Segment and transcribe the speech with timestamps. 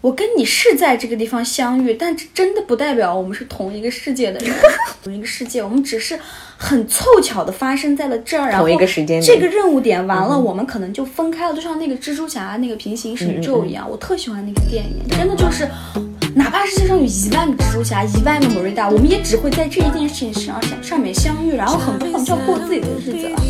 [0.00, 4.54] 我跟你是在这个地方相遇，但这真的不代表我们是同一个世界的人，
[5.04, 6.18] 同一个世界，我们只是
[6.56, 15.68] 很凑巧的发生在了这儿，然后同一个时间点这个任务点完了，我们可能就分开了，就像那个蜘蛛侠那个平行宇嗯宙一样，我特喜欢那个电影，真的就是。
[16.32, 23.42] 哪怕世界上有一万个蜘蛛侠，一万个莫瑞达，我们也只会在这一件事情上上上面相遇，然后很快我们就要过自己的日子了。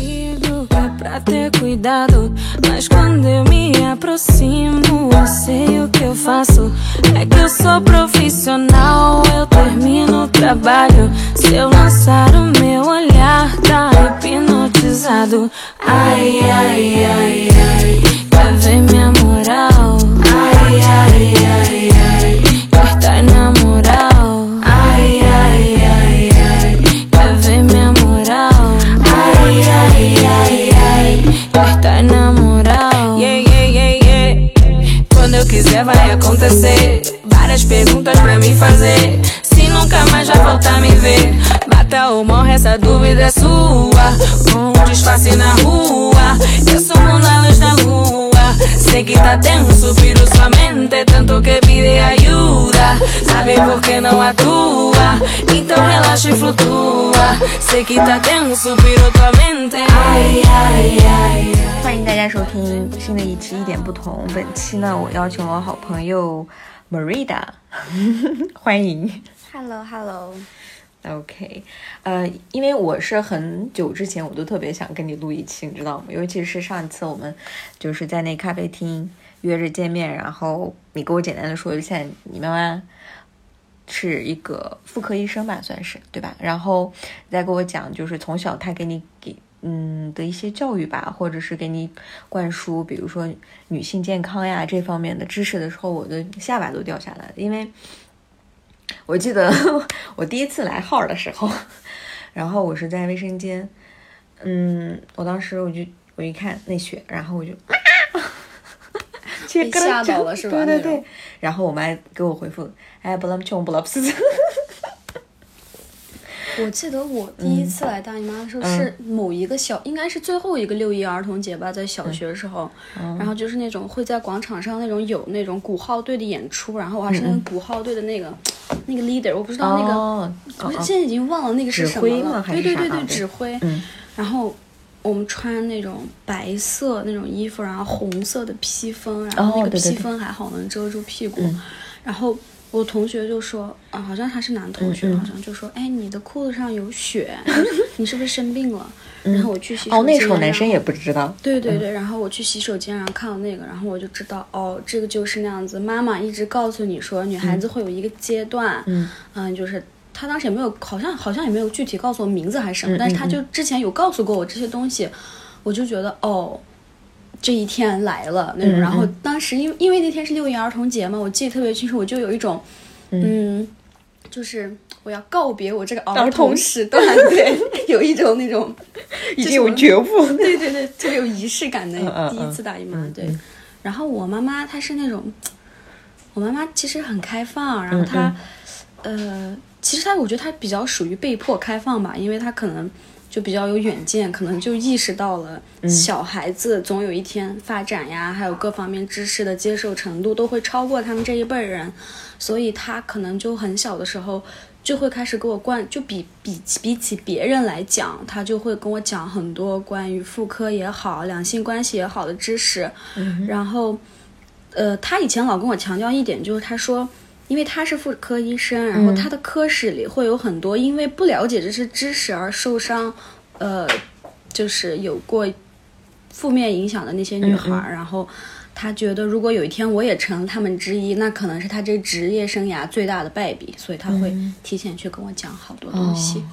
[0.69, 2.33] É pra ter cuidado.
[2.67, 6.71] Mas quando eu me aproximo, eu sei o que eu faço.
[7.19, 11.11] É que eu sou profissional, eu termino o trabalho.
[11.35, 13.91] Se eu lançar o meu olhar, tá
[14.23, 15.49] hipnotizado.
[15.85, 18.01] Ai, ai, ai, ai.
[18.29, 19.97] Quer ver minha moral?
[20.27, 22.99] Ai, ai, ai, ai.
[22.99, 24.10] Tá na moral?
[31.81, 33.17] Tá na moral?
[33.17, 34.51] Yeah, yeah, yeah, yeah.
[35.13, 37.01] Quando eu quiser vai acontecer.
[37.25, 39.19] Várias perguntas pra me fazer.
[39.41, 41.33] Se nunca mais vai voltar me ver.
[41.67, 44.15] Bata ou morre, essa dúvida é sua.
[44.51, 46.37] Com um disfarce na rua.
[46.71, 48.30] Eu sumo na luz da lua.
[48.91, 51.05] Sei que tá tenso, piro sua mente.
[51.05, 52.99] Tanto que pide ayuda.
[53.25, 55.15] Sabe por que não atua?
[55.55, 57.37] Então relaxa e flutua.
[57.61, 59.77] Se quita tenso, piro tua mente.
[61.81, 64.27] 欢迎大家收听新的一期一点不同。
[64.33, 66.45] 本期呢，我邀请了我好朋友
[66.91, 67.41] Marida，
[68.53, 69.23] 欢迎。
[69.53, 70.33] Hello Hello，
[71.03, 71.63] OK，
[72.03, 76.05] 呃，因为我是很久之前我都特别想跟你录一期，你知道吗？
[76.09, 77.33] 尤其是上一次我们
[77.79, 79.09] 就是在那咖啡厅
[79.41, 82.83] 约着见面，然后你给我简单的说一下你妈妈
[83.87, 86.35] 是一个妇科医生吧，算是对吧？
[86.39, 86.93] 然后
[87.31, 91.89] 再给我讲，就是从小她给你给嗯的一些教育吧，或者是给你
[92.29, 93.27] 灌输，比如说
[93.69, 97.67] 女性健康呀这方面的知识的时候，我的下巴都掉下来，因为。
[99.05, 99.51] 我记得
[100.15, 101.49] 我第一次来号的时候，
[102.33, 103.67] 然后我是在卫生间，
[104.43, 105.85] 嗯，我当时我就
[106.15, 107.51] 我一看那血，然后我就，
[109.53, 110.65] 被吓到了是吧？
[110.65, 111.03] 对对对，
[111.39, 112.69] 然后我妈给我回复，
[113.01, 114.01] 哎，不啷穷不啷斯，
[116.59, 122.69] 我记得我第一次来大姨妈的时候嗯是某一个小，应该是最后一个六一儿童节吧，在小学的时候，
[122.99, 128.37] 嗯然后就是那种会在广场上那种有那种鼓号队的演出，然后我还是那个鼓号队的那个、
[128.85, 133.81] 那个 leader，我不知道那个，我哦现在已经忘了那个是什么了，挥对对对对，指挥，嗯
[134.15, 134.55] 然后。
[135.03, 141.41] 我们穿那种白色那种衣服，然后红色的披风，然后那个披风还好能遮住屁股。
[141.41, 141.59] 嗯
[142.03, 142.37] 然后
[142.69, 147.35] 我同学就说，啊，好像他是男同学，好像就说，哎，你的裤子上有血，
[147.97, 148.87] 你是不是生病了？
[149.23, 155.79] 然后我去洗手间，哦，那时候男生也不知道，对对对，然后我去洗手间，然后看到那个，然后我就知道，哦，这个就是那样子。
[155.79, 159.09] 妈妈一直告诉你说，女孩子会有一个阶段，嗯。
[159.33, 159.83] 嗯，就是
[160.13, 165.09] 她当时也没有，好像好像也没有具体告诉我名字还是什么，嗯但是她嗯就之前有告诉过我这些东西，
[165.63, 166.59] 我就觉得哦。
[167.41, 172.61] 这一天来了那种，嗯然后嗯当时因为因为那天是六一儿童节嘛，我记得特别清楚，我就有一种，
[173.09, 173.67] 嗯，
[174.29, 178.73] 就是我要告别我这个儿儿童童时段，对，有一种那种
[179.35, 180.05] 已经有觉悟，
[180.37, 181.99] 对对对，特别有仪式感的
[182.29, 183.29] 第一次大姨妈，对。
[183.81, 185.23] 然后我妈妈她是那种，
[186.33, 188.35] 我妈妈其实很开放，然后她，
[189.01, 192.89] 呃，其实她我觉得她比较属于被迫开放吧，因为她可能
[193.29, 201.91] 就比较有远见，可能就意识到了小孩子总有一天发展呀，还有各方面知识的接受程度都会超过他们这一辈人，
[202.41, 204.41] 所以他可能就很小的时候。
[204.83, 212.89] 就会开始给我灌，就比比比起别人来讲，他就会跟我讲很多关于妇科也好、两性关系也好的知识。
[213.47, 213.95] 然后，
[214.73, 217.07] 呃，他以前老跟我强调一点，就是他说，
[217.47, 223.13] 因为他是妇科医生，然后他的科室里会有很多因为不了解这些知识而受伤，
[223.59, 223.87] 呃，
[224.51, 225.47] 就是有过
[226.31, 228.27] 负面影响的那些女孩儿，然后。
[228.73, 236.43] 他觉得，如果有一天我也成了他们之一，那可能是他这职业生涯最大的败笔，所以他会提前去跟我讲好多东西。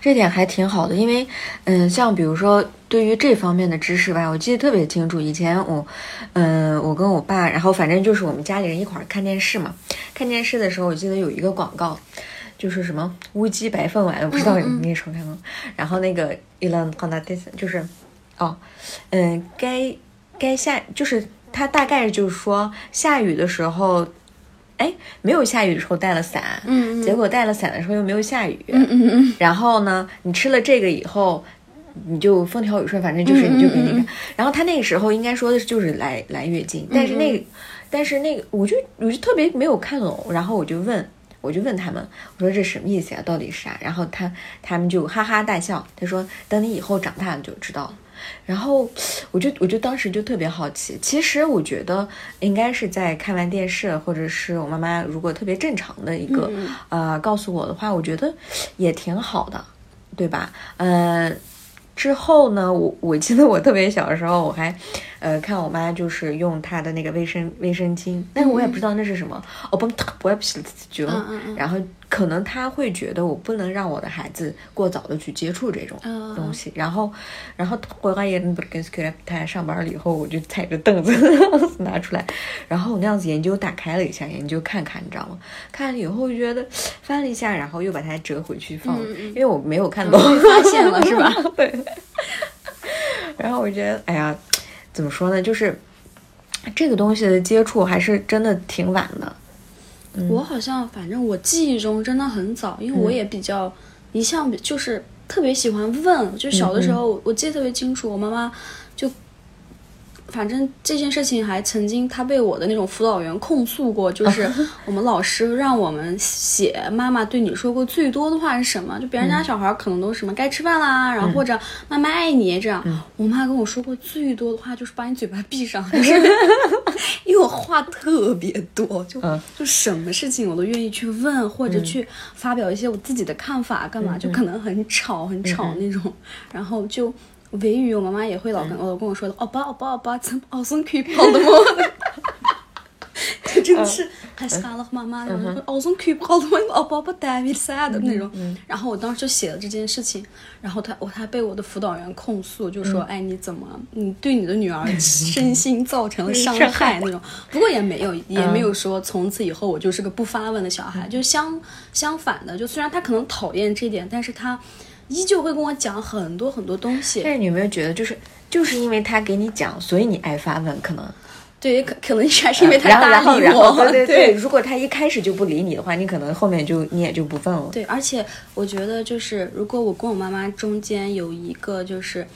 [0.00, 1.26] 这点还挺好的，因为，
[1.64, 5.20] 嗯，像比如说对于这方面的知识吧，我记得特别清楚。
[5.20, 5.86] 以前我，
[6.32, 9.74] 嗯，我跟我爸，然后反正就是我们家里人一块儿看电视嘛。
[10.14, 12.00] 看电视的时候，我记得有一个广告，
[12.56, 15.36] 就是什么乌鸡白凤丸，我不知道你那时候看过。
[15.76, 17.86] 然后那个伊朗康达迪斯就是，
[18.38, 18.56] 哦，
[19.10, 19.94] 嗯，该
[20.38, 24.06] 该下就是它大概就是说下雨的时候。
[24.78, 31.42] 哎，没有下雨的时候带了伞，嗯嗯结果带了伞的时候又没有下雨，嗯嗯嗯，然后呢，你吃了这个以后，
[32.06, 33.98] 你就风调雨顺，反正就是嗯你就给那个。
[33.98, 34.06] 嗯嗯
[34.36, 37.42] 然后他那个时候应该说的是就是来来月经，但是那个
[37.88, 41.08] 但是那个我就我就特别没有看懂，然后我就问。
[41.40, 42.06] 我就问他们，
[42.38, 43.22] 我说这什么意思呀？
[43.24, 43.78] 到底是啥？
[43.80, 44.30] 然后他
[44.62, 45.86] 他们就哈哈大笑。
[45.96, 47.94] 他说：“等你以后长大了就知道了。”
[48.44, 48.88] 然后
[49.30, 50.98] 我就我就当时就特别好奇。
[51.00, 52.08] 其实我觉得
[52.40, 56.50] 应该是在看完电视，或者是我妈妈如果特别正常的一个
[56.88, 58.32] 呃告诉我的话，我觉得
[58.76, 59.64] 也挺好的，
[60.16, 60.52] 对吧？
[60.78, 61.36] 嗯。
[61.96, 64.78] 之后呢，我我记得我特别小的时候，我还，
[65.18, 69.90] 呃，看我妈就是用她的那个卫生卫生巾，但是我也不知道那是什么，我不
[70.20, 70.60] 我也不记
[71.06, 71.26] 得，
[71.56, 71.78] 然后。
[72.08, 75.98] 可能他会觉得我不能让我的孩子过早的去接触这种
[76.36, 77.12] 东西，然后，
[77.56, 78.40] 然后回来也
[79.24, 81.12] 他上班了以后，我就踩着凳子
[81.82, 82.24] 拿出来，
[82.68, 85.38] 然后我那样子研究打开了一下，研究看看，你知道吗？
[85.72, 86.64] 看了以后觉得
[87.02, 88.96] 翻了一下，然后又把它折回去放，
[89.34, 91.32] 因为我没有看懂， 发现了是吧？
[91.56, 91.72] 对。
[93.36, 94.34] 然后我觉得，哎呀，
[94.92, 95.42] 怎么说呢？
[95.42, 95.78] 就是
[96.74, 99.36] 这个东西的接触还是真的挺晚的。
[100.28, 103.72] 我好像，反正我记忆中真的很早，因为我也比较
[104.12, 108.54] 一向就是特别喜欢问，就小的时候我记得特别清楚，我妈妈就。
[110.28, 114.50] 反正这件事情还曾经，他被我的那种辅导员控诉过，就是
[114.84, 118.98] 我们老师让我们写妈妈对你说过最多的话是什么？
[119.00, 121.58] 就别人家小孩可能都什么该吃饭啦，然后或者
[121.88, 122.82] 妈妈爱你这样。
[123.16, 125.84] 我妈跟我说过最多的话就是把你嘴巴闭上，
[127.24, 129.20] 因为我话特别多，就
[129.56, 136.12] 就什么事情我都愿意去问或者去发表一些我自己的看法，干嘛就可能很吵很吵那种，
[136.52, 137.12] 然后就。
[137.52, 141.46] 维语，我妈妈也会老跟老跟我说的，哦爸哦爸哦爸，怎么奥松可以跑的吗？
[143.56, 146.58] 就真的是还是干了妈妈，然后奥松可以跑的吗？
[146.68, 148.30] 哦爸爸带比赛的那种。
[148.66, 150.22] 然后我当时就写了这件事情，
[150.60, 157.18] 然后他我他被我的辅导员控诉，就说哎你怎么你对你的女儿 身心造成了伤害那种。
[157.50, 161.58] 不过也没有也没有说从此以后我就是个不发问的小孩，就相
[161.94, 164.60] 相反的，就虽然他可能讨厌这点，但是他。
[165.08, 168.16] 依旧会跟我讲很多很多东西，但是你有没有觉得，就是
[168.50, 170.80] 就是因为他给你讲，所以你爱发问？
[170.80, 171.04] 可能
[171.58, 173.74] 对，可可能还是因为他搭理我。
[173.90, 177.70] 对对对，如果他一开始就不理你的话，你可能后面就你也就不问了。
[177.72, 178.24] 对，而且
[178.54, 182.26] 我觉得，就是如果我跟我妈妈中间有一个，就是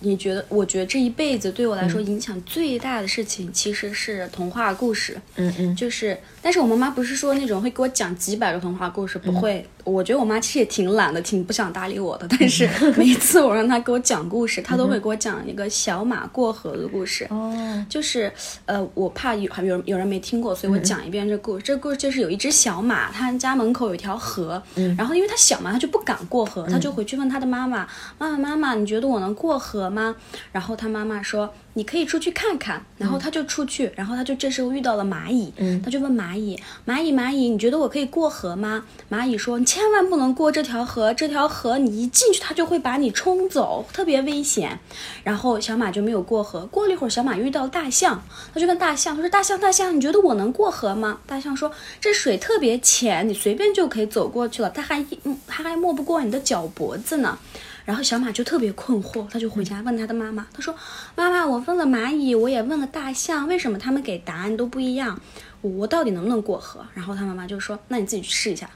[0.00, 5.16] 你觉得，我觉得这一辈子对我来说影响最大的事情，其实是童话故事。
[5.36, 9.64] 嗯嗯，就是，但是我妈妈不是说那种会给我讲几百个童话故事，不会。
[9.84, 12.26] 我觉得我妈其实也挺懒的，挺不想搭理我的。
[12.28, 17.26] 但是 每次我让她给我讲故事，她都会给我讲一个小马过河的故事。
[17.30, 18.32] 哦，就是
[18.66, 21.64] 呃，我怕有有有人没听过，所以我讲一遍这故事。
[21.64, 24.62] 这故事就是有一只小马，它家门口有一条河，
[24.96, 27.86] 然后因为它小嘛，它就不敢过河，它就回去问它的妈妈
[28.18, 30.14] ：“妈妈，妈妈，你觉得我能过河吗？”
[30.52, 31.52] 然后它妈妈说。
[31.74, 35.52] 你可以出去看看，然后他就出去，然后他就这时候遇到了蚂蚁，
[35.82, 38.84] 他就问蚂蚁：蚂蚁，蚂蚁，你觉得我可以过河吗？
[39.10, 44.78] 蚂蚁说：你千万不能过这条河，这条河你一进去，它就会把你冲走，特别危险。
[45.24, 46.66] 然后小马就没有过河。
[46.66, 48.22] 过了一会儿，小马遇到了大象，
[48.52, 51.20] 他就问大象：他说大象，大象，你觉得我能过河吗？
[51.26, 55.04] 大象说：这水特别浅，你随便就可以走过去了，它还
[55.46, 57.38] 它还没不过你的脚脖子呢。
[57.84, 60.74] 然后小马就特别困惑，他就回家问他的妈妈，他说
[61.16, 65.20] ：“妈妈，我问了蚂蚁，我也问了大象，为什么他们给答案都不一样？
[65.60, 68.70] 我到底能不能过河？”然后他妈妈就说：“那你自己去试一下。”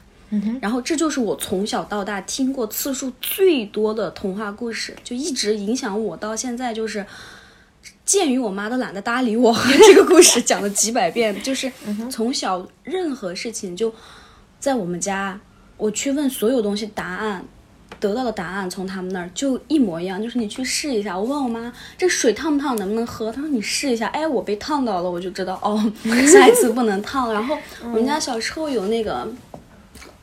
[0.61, 6.73] 然后这就是我从小到大听过次数最多的童话故事，就一直影响我到现在。
[6.73, 7.05] 就是
[8.03, 9.55] 鉴于我妈都懒得搭理我，
[9.87, 11.71] 这个故事讲了几百遍，就是
[12.11, 13.93] 从小任何事情就
[14.59, 15.39] 在我们家，
[15.77, 17.45] 我去问所有东西答案。
[17.99, 21.17] 得到的答案从他们那儿就一模一样，就是你去试一下。
[21.17, 23.31] 我问我妈这水烫不烫，能不能喝？
[23.31, 24.07] 她说你试一下。
[24.07, 25.79] 哎，我被烫到了，我就知道哦，
[26.31, 27.33] 下一次不能烫。
[27.33, 29.27] 然后我们家小时候有那个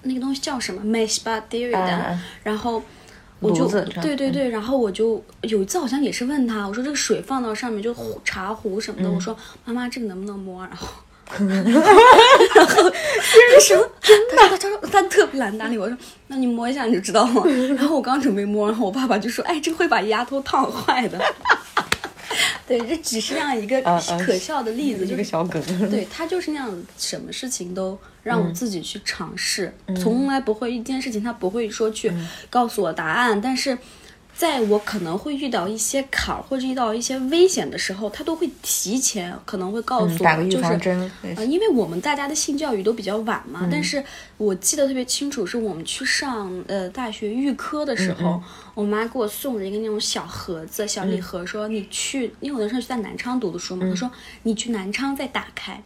[0.03, 2.83] 那个东西叫什么 b a d e r 的，然后
[3.41, 3.69] 我就
[4.01, 7.95] 对对对，然后我就有一次好像也是问他，我说这个水放到上面就
[8.25, 10.63] 茶壶什么的，我说妈妈这个能不能摸？
[10.67, 10.89] 然后。
[11.39, 12.91] 然后
[13.53, 13.85] 这时候，
[14.37, 15.97] 他他说他特别懒搭理我，说
[16.29, 17.47] 那你摸一下你就知道了。
[17.77, 21.19] 然后我刚准备摸，然后我爸爸就说：“哎，这会把牙头烫坏的。”
[22.67, 23.81] 对，这只是这样一个
[24.25, 25.63] 可笑的例子，一个小梗。
[25.91, 32.11] 对他就是那样，什么事情都让我自己去尝试，从来不会一件事情他不会说去
[32.49, 33.77] 告诉我答案，但是
[34.37, 41.11] 在我可能会遇到一些坎儿或者遇到一些危险的时候，他都会提前可能会告诉我，嗯打个预就是啊。
[41.37, 43.53] 呃，因为我们大家的性教育都比较晚嗯。
[43.53, 44.03] 嘛，但是
[44.37, 48.43] 我记得特别清楚，是我们去上呃大学预科的时嗯候，
[48.75, 54.11] 我妈给我送了一个那种小盒子、小嗯礼盒，说你去，因为我那时候是在南昌读的书嘛，她说
[54.43, 55.81] 你去南昌再打开，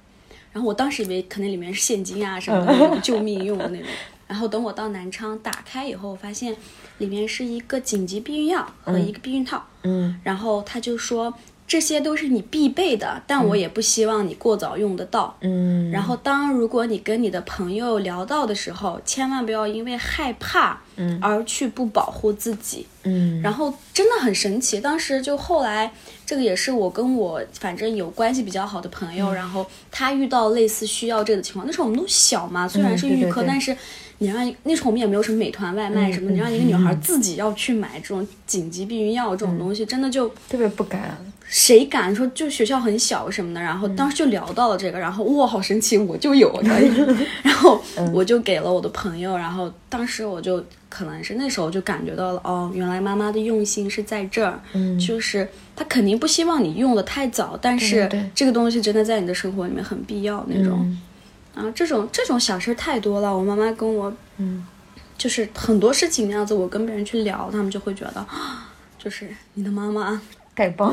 [0.53, 3.87] 然后我当时以为可能里面是现金啊什么的那种救命用的那种，
[4.27, 6.57] 然后等我到南昌打开以后，发现
[6.99, 10.21] 里面是一个紧急避孕药和一个避孕套，嗯。
[10.23, 11.33] 然后他就说
[11.67, 15.37] 这些都是你必备的，但我也不希望你过早用得到。
[15.43, 21.19] 嗯，然后，当如果你跟你的朋友聊到的时候，千万不要因为害怕，嗯。
[21.23, 22.87] 而去不保护自己。
[23.05, 25.93] 嗯，然后真的很神奇，当时就后来
[26.25, 29.17] 这个也是我跟我反正有关系比较好的朋嗯。
[29.17, 33.47] 友，然后他遇到类似需要这个情况，那时候我们都小嘛，虽然是预科，嗯对对对。
[33.47, 33.77] 但是
[34.19, 41.17] 你让那时候我们也没有什么美团外卖什么，嗯你让一个女孩自己要去买这种紧急避孕药这种东西，真的就特别不敢。
[41.51, 46.53] 谁敢说就学校很小什么的，然后当时就聊到了这个，然后哇好神奇，我就有，
[47.43, 47.81] 然后
[48.13, 54.99] 我就给了我的朋友，然后当时我就可能是那时候就感觉到了，哦，原来妈妈的用心是在这儿，嗯。
[54.99, 61.01] 就是她肯定不希望你用的太早，但是这个东西真的在你的生活里面很必要那种，嗯
[61.59, 64.65] 然后这种这种小事儿太多了，我妈妈跟我嗯
[65.17, 70.23] 就是很多事情那样子，我跟别人去聊，他们就会觉得，啊就是你的妈妈。
[70.55, 70.93] 丐帮，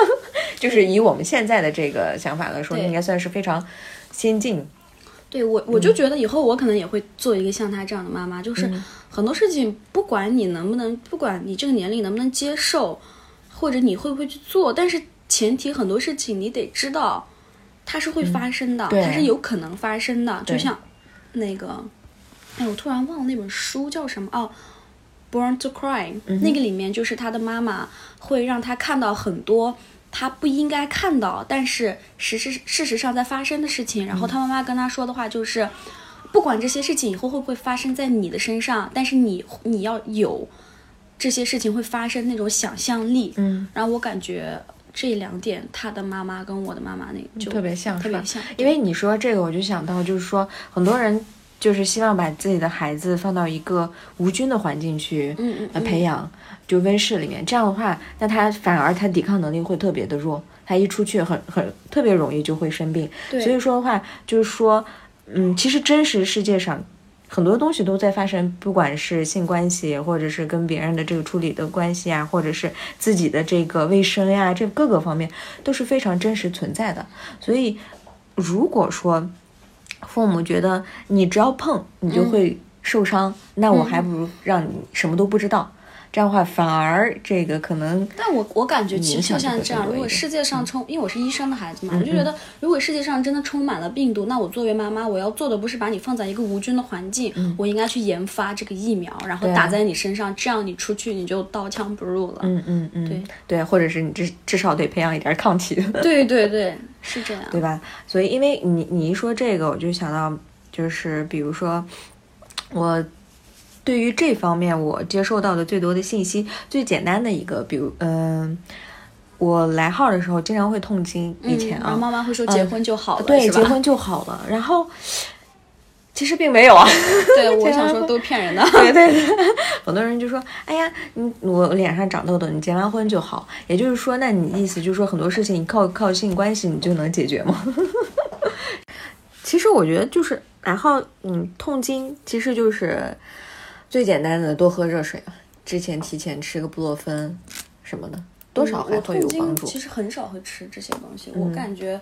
[0.60, 3.66] 就是以我们现在的这个想法来说，应该算是非常
[4.10, 4.66] 先进。
[5.28, 8.70] 对我，我就觉得以后我可能也会做一个像她这样的妈妈，就是
[9.10, 13.00] 很多事情，不管你能不能，不管你这个年龄能不能接受，
[13.54, 17.26] 或者你会不会去做，但是前提很多事情你得知道，
[17.86, 20.42] 它是会发生的，对它是有可能发生的。
[20.46, 20.78] 就像
[21.32, 21.84] 那个，
[22.58, 24.50] 哎，我突然忘了那本书叫什么哦。
[25.32, 27.88] Born to Cry，、那个里面就是他的妈妈
[28.20, 29.76] 会让他看到很多
[30.12, 34.06] 他不应该看到，但是实事事实上在发生的事情。
[34.06, 35.68] 然后他妈妈跟他说的话就是，
[36.30, 40.46] 不管这些事情以后会不会发生在你的身上，但是你你要有
[41.18, 43.34] 这些事情会发生那种想象力。
[43.36, 44.62] 嗯，然后我感觉
[44.94, 51.20] 这两点，他的妈妈跟我的妈妈那就特别像，特别像，因为你说这个，我就想到，就是说很多人
[51.58, 56.30] 就是希望把自己的孩子放到一个无菌的环境去嗯嗯呃培养，
[56.68, 57.44] 就温室里面。
[57.44, 63.10] 这样的话，那他反而他抵抗能力会特别的弱，他一出去很很特别容易就会生病。
[63.30, 64.84] 所以说的话，就是说，
[65.26, 66.82] 嗯，其实真实世界上。
[67.34, 75.28] 很多东西都在发生，不管是性关系，或者是跟别人的这个处理的关系啊，或者是自己的这个卫生呀，这各个方面
[75.64, 77.04] 都是非常真实存在的。
[77.40, 77.76] 所以，
[78.36, 79.28] 如果说
[80.06, 85.72] 父母觉得你只要碰你就会受伤，那我还不如让你什么都不知道。
[86.14, 102.42] 这样的话，反而这个可能但我我感觉其实就像这样，如果世界上充，因为我是医生的孩子嘛，我就觉得如果世界上真的充满了病毒，那我作为妈妈，我要做的不是把你放在一个无菌的环境，我应该去研发这个疫苗，然后打在你身上，这样你出去你就刀枪不入了。
[102.42, 105.74] 嗯嗯嗯，对对，或者是你至至少得培养一点抗体。
[106.00, 107.42] 对对对，是这样。
[107.50, 107.80] 对吧？
[108.06, 110.32] 所以，因为你你一说这个，我就想到，
[110.70, 111.84] 就是比如说，
[112.70, 113.04] 我
[113.84, 118.56] 对于这方面我接受到的最多的信息，最简单的一个，比如，嗯、
[119.38, 124.88] 我来号的时候经常会痛经，以前啊，嗯然后妈妈会说结婚就好了，对，结婚就好了，然后
[126.14, 126.86] 其实并没有啊。
[127.36, 128.64] 对，我想说都骗人的。
[128.70, 129.26] 对对对，
[129.84, 137.62] 很多人就说：“哎呀，你我脸上长痘痘，你结完婚就好。”也就是说，那你意思就是说，很多事情你靠靠性关系你就能解决吗？
[139.42, 143.14] 其实我觉得就是，然后嗯，痛经其实就是
[143.88, 147.38] 最简单的，多喝热水啊，之前提前吃个布洛芬
[147.82, 148.22] 什么的，
[148.52, 149.66] 多少还我会有帮助。
[149.66, 152.00] 其实很少会吃这些东西，我感觉，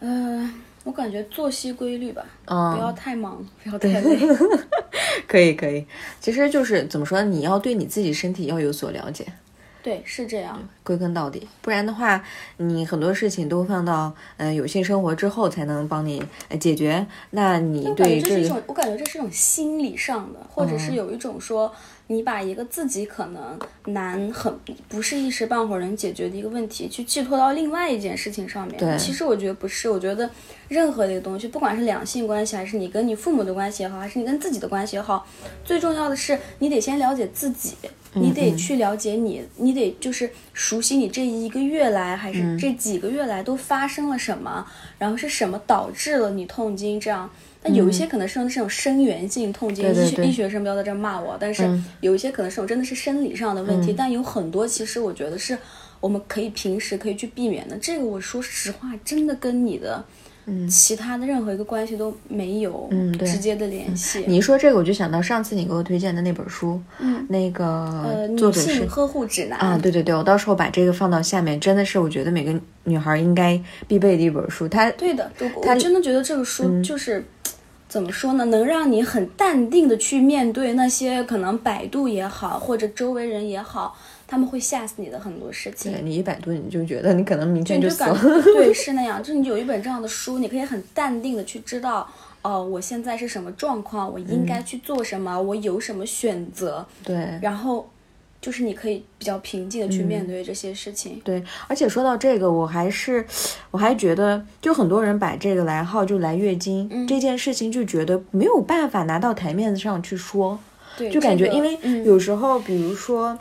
[0.00, 0.50] 呃，
[0.82, 4.18] 我感觉作息规律吧，嗯不要太忙，不要太累。
[5.28, 5.86] 可以可以，
[6.20, 9.26] 其实就是怎么说，你要对你自己身体要有所了解。
[9.84, 10.66] 对，是这样。
[10.82, 12.24] 归根到底，不然的话，
[12.56, 17.06] 你很多事情都放到呃有性生活之后才能帮你呃解决。
[17.30, 21.70] 那你对这是一种，我感觉这是一种心理上的，或者是有一种说，
[22.06, 24.54] 你把一个自己可能难很
[24.88, 28.76] 不是一时半会儿能解决的一个问题，去寄托到另外一件事情上面。
[28.78, 30.28] 对其实我觉得不是，我觉得
[30.68, 35.26] 任何的一个东西，不管是两性关系，还是你跟你父母的关系也好，还是你跟自己的关系也好，
[35.64, 37.74] 最重要的是你得先了解自己。
[38.16, 44.64] 你得去了解你，你得就是熟悉你这一个月来，还是这几个月来都发生了什么，
[44.98, 47.28] 然后是什么导致了你痛经这样。
[47.64, 55.58] 但有一些可能是那种生源性痛经，医学医学生不要在这儿骂我，但是嗯有一些可能是我真的是生理上的问题，但有很多其实我觉得是
[55.98, 57.76] 我们可以平时可以去避免的。
[57.78, 60.04] 这个我说实话，真的跟你的。
[60.46, 64.22] 嗯其他的任何一个关系都没有嗯对直接的联系。
[64.26, 74.68] 你一说这个，我就想到上次你给我推荐的那本书，嗯那个呃，女性呵护指南啊，对对对，我到时候把这个放到下面，真的是我觉得每个女孩应该必备的一本书。
[74.68, 77.24] 它对的，我它真的觉得这个嗯书就是、
[77.94, 83.96] 怎么说呢，能让你很淡定的去面对那些可能百度也好，或者周围人也好，
[84.26, 85.92] 他们会吓死你的很多事情。
[85.92, 88.18] 对你一百度，你就觉得你可能明天你就死了。
[88.42, 92.04] 对 是那样，就是你有一本这样的书，你可以很淡定的去知道，
[92.42, 97.88] 哦、我现在是什么状况，我应该去做什么，我有什么选择，对然后
[98.44, 101.18] 就是你可以比较平静的去嗯面对这些事情。
[101.24, 103.24] 对，而且说到这个，我还是
[103.70, 110.58] 我还觉得，就很多人把这个来号就来月经、嗯这件事情，就觉得没有办法拿到台面上去说。
[110.98, 113.38] 对，就感觉，这个因为嗯有时候，比如说，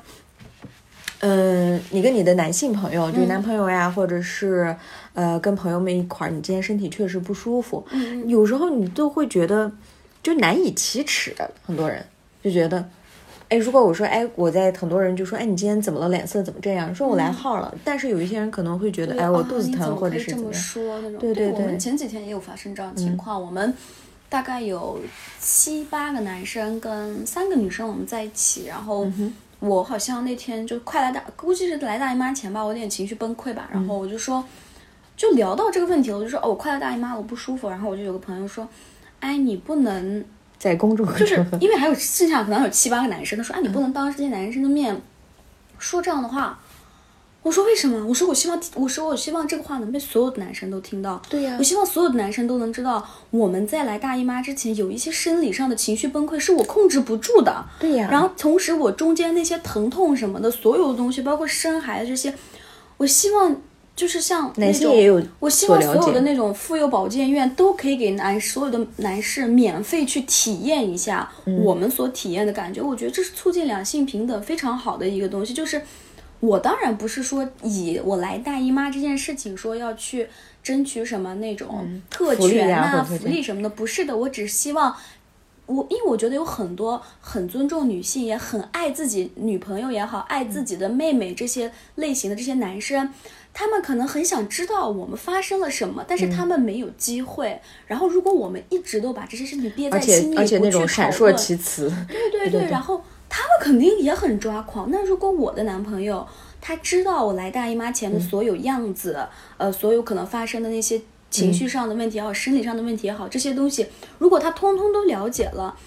[1.20, 4.74] 嗯、你跟你的男性朋友，嗯就男朋友呀，或者是
[5.14, 9.70] 呃，跟朋友们一块儿，你今天身体确实不舒服，嗯有时候你都会觉得
[10.24, 12.06] 就难以启齿，很多人
[12.42, 12.90] 就觉得。
[13.54, 16.10] 哎，如果我说，哎，我在很多人就说，哎，你今天怎么了？
[16.10, 16.94] 脸色怎么这样？
[16.96, 20.54] 说我来号了，但是有一些人可能会觉得，哎，我啊肚子疼，或者是怎么样。
[20.54, 21.20] 说那种。
[21.20, 23.72] 对对对嗯我们前几天也有发生这样的情况，我们
[24.28, 25.00] 大概有
[25.40, 34.44] 七八个男生跟三个女生我们在一起，然后嗯我好像那天就快来大，估计是来大姨妈前吧，我有点情绪崩溃吧，嗯然后我就说，
[35.16, 38.68] 就聊到这个问题，我就说哦，我快来大姨妈了，我不舒服，然后我就有个朋友说，
[39.20, 40.26] 哎，你不能。
[40.64, 45.02] 在公众就是，因为还有剩下可能有七八个男生，他说：“啊，你不能当这些男生的面
[45.78, 46.58] 说这样的话。”
[47.44, 51.22] 我说：“为什么？”我说：“我希望，我说我希望这个话能被所有的男生都听到。
[51.30, 57.66] 对呀我希望所有的男生都能知道，我们在来大姨妈之前有一些生理上的情绪崩溃是我控制不住的。
[57.78, 62.34] 对呀然后同时我中间那些疼痛什么的，所有的东西，包括生孩子这些，
[62.96, 63.58] 我希望
[63.96, 72.82] 就是像男性也有我希望所有的那种妇幼保健院都可以给男所有的男士免费去体验一下嗯我们所体验的感觉。
[72.82, 75.54] 我觉得这是促进两性平等非常好的一个东西。
[75.54, 75.82] 就是
[76.40, 80.28] 我当然不是说以我来大姨妈这件事情说要去
[80.64, 84.96] 争取什么那种特权啊、福利什么的，不是的，我只希望。
[85.66, 93.10] 我因为我觉得有很多很尊重女性，也很爱自己女朋友也好，爱自己的妹妹这些类型的这些男生，
[93.54, 97.62] 他们可能很想知道我们发生了什么，但是他们没有机会。
[97.86, 104.90] 然后，如果我们一直都把这些事情憋在心里，且而且那种不去闪烁其词，对对对，然后他们肯定也很抓狂。
[104.90, 106.28] 那如果我的男朋友
[106.60, 113.86] 他知道我来大姨妈前的所有样子，呃，所有可能发生的那些情绪上的问题也好，生理上的问题也好，这些东西，
[114.18, 115.78] 如果他通通都了解了。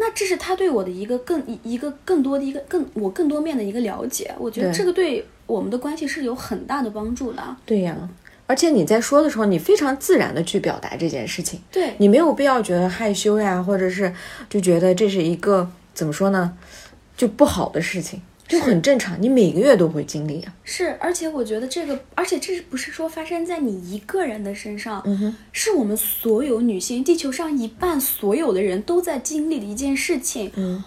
[0.00, 7.56] 那这是他对我的一个更一一个更多的一个更我更多面的一个了解，我觉得这个对我们的关系是有很大的帮助的。
[7.66, 7.96] 对呀。
[8.46, 14.10] 而且你在说的时候，你非常自然的去表达这件事情，对，你没有必要觉得害羞呀，或者是
[14.48, 16.56] 就觉得这是一个怎么说呢，
[17.14, 19.20] 就不好的事情，就很正常。
[19.22, 20.54] 你每个月都会经历啊。
[20.64, 25.00] 是，而且我觉得这个，而且这是不是说发生在你一个人的身上？
[25.04, 30.50] 嗯哼，是我们所有女性，地球上一半所有的人都在经历的一件事情。
[30.56, 30.82] 嗯，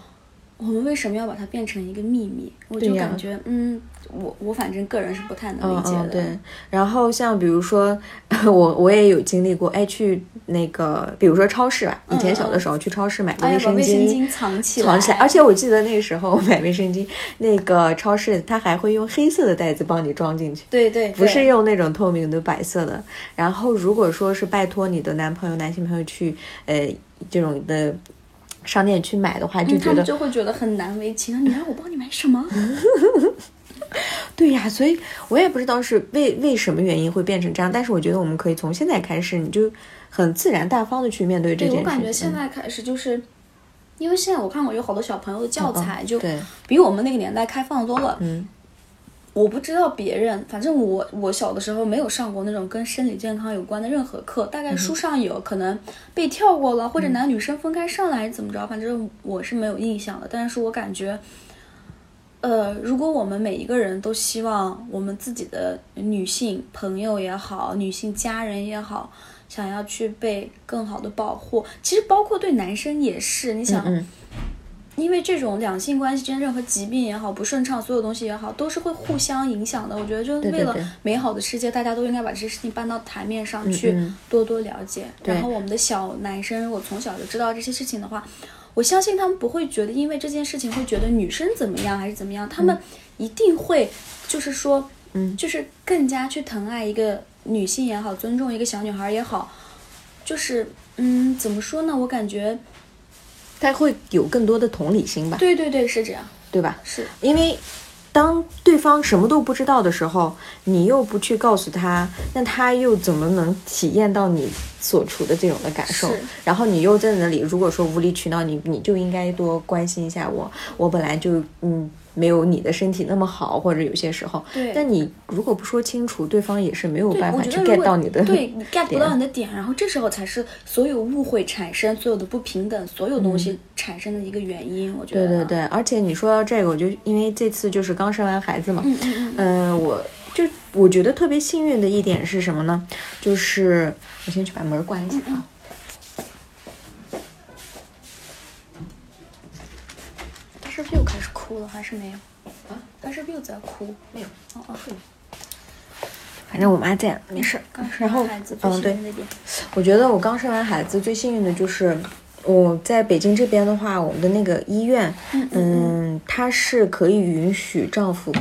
[0.58, 2.52] 我们为什么要把它变成一个秘密？
[2.68, 3.80] 我就感觉，嗯，
[4.12, 6.04] 我我反正个人是不太能嗯理解的。
[6.04, 6.38] 嗯，对。
[6.70, 7.96] 然后像比如说，
[8.44, 14.26] 我我也有经历过，哎，去那个比如说超市吧，以前小的时候去超市买卫生卫生巾。
[14.26, 17.06] 巾藏起来，藏起来，而且我记得那个时候买卫生巾，
[17.38, 23.02] 那个超市它还会用黑色的袋子帮你装进去，对对，不是用那种透明的白色的。
[23.34, 26.34] 然后如果说是拜托你的男朋友、男性朋友去
[26.66, 26.86] 呃
[27.30, 27.94] 这种的
[28.64, 31.40] 商店去买的话，就嗯，他们觉得、就会觉得很难为情啊！
[31.42, 32.44] 你让我帮你买什么？
[34.34, 39.70] 对呀，所以我也不知道是为为什么原因会变成这样，但是我觉得我们可以从现在开始，你就
[40.10, 41.84] 很自然大方的去面对这对，件事情。
[41.84, 43.20] 我感觉现在开始就是，
[43.98, 46.20] 因为现在我看过有好多小朋友的教材，就
[46.66, 48.16] 比我们那个年代开放多了。
[48.20, 48.46] 嗯，
[49.32, 55.78] 我不知道别人，反正我我小的时候没有上过那种跟生理健康有关的任何课，大概书上有，可能
[56.12, 60.28] 被跳过了，或者男女生分开上来还是怎么着，反正我是没有印象的。
[60.30, 61.18] 但是我感觉，
[62.42, 69.10] 呃，如果我们每一个人都希望我们自己的女性朋友也好，女性家人也好，
[69.48, 73.82] 想要去被更好的保护，其实包括对男生也是，你想。
[73.86, 74.06] 嗯
[74.94, 79.96] 因为这种两性关系之间任何疾病也好，不顺畅，所有东西也好，都是会互相影响的。
[79.96, 85.06] 我觉得，就是为了美好的世界，大家都应该把这些事情搬到台面上去，嗯多多了解。
[85.22, 88.22] 对然后，我们的小男生，如果从小就知道这些事情的话，
[88.74, 92.76] 我相信他们不会觉得因为这件事情会觉得女生怎么样还是怎么样，他们
[93.18, 93.90] 一定会
[94.26, 99.52] 就是说，嗯就是更加去疼爱一个女性也好，尊重一个小女孩也好，
[100.24, 101.96] 就是嗯，怎么说呢？
[101.96, 102.58] 我感觉，
[103.60, 106.80] 他会有更多的同理心吧，对对对，是这样，对吧？
[106.82, 107.06] 是。
[107.20, 107.58] 因为
[108.12, 114.48] 当对方什么都不知道的时候，你又不去告诉他，那他又怎么能体验到你
[114.80, 116.10] 所处的这种的感受？
[116.44, 121.90] 然后你又在那里，如果说无理取闹，你你就应该多关心一下我，我本来就嗯。
[122.14, 134.94] 没有你的身体那么好，或者有些时候，对但你如果不说清楚，对方也是没有，办法去 get 到你的对你 get 不到你的点，然后这时候才是所有误会产生、所有的不平等、所有东西产生的一个原因。
[134.98, 142.86] 我觉得，嗯对对对，而且你说到这个，我就因为这次就是刚生完孩子嘛，嗯嗯嗯，嗯，我就我觉得特别幸运的一点是什么呢？
[143.20, 143.94] 就是
[144.26, 145.44] 我先去把门关一下啊。
[150.60, 151.21] 他是不是又开始
[151.52, 151.68] 哭了？
[151.68, 152.16] 还是没有？
[152.68, 153.94] 啊，他是不是又在哭？
[154.12, 154.76] 没有，哦哦，
[156.50, 157.84] 反正我妈在，没事儿刚。
[157.90, 158.96] 生然后完孩子最嗯，对
[159.74, 161.96] 我觉得我刚生完孩子最幸运的就是
[162.44, 168.32] 我在北京这边的话，我们的那个医院，嗯嗯，它是可以允许丈夫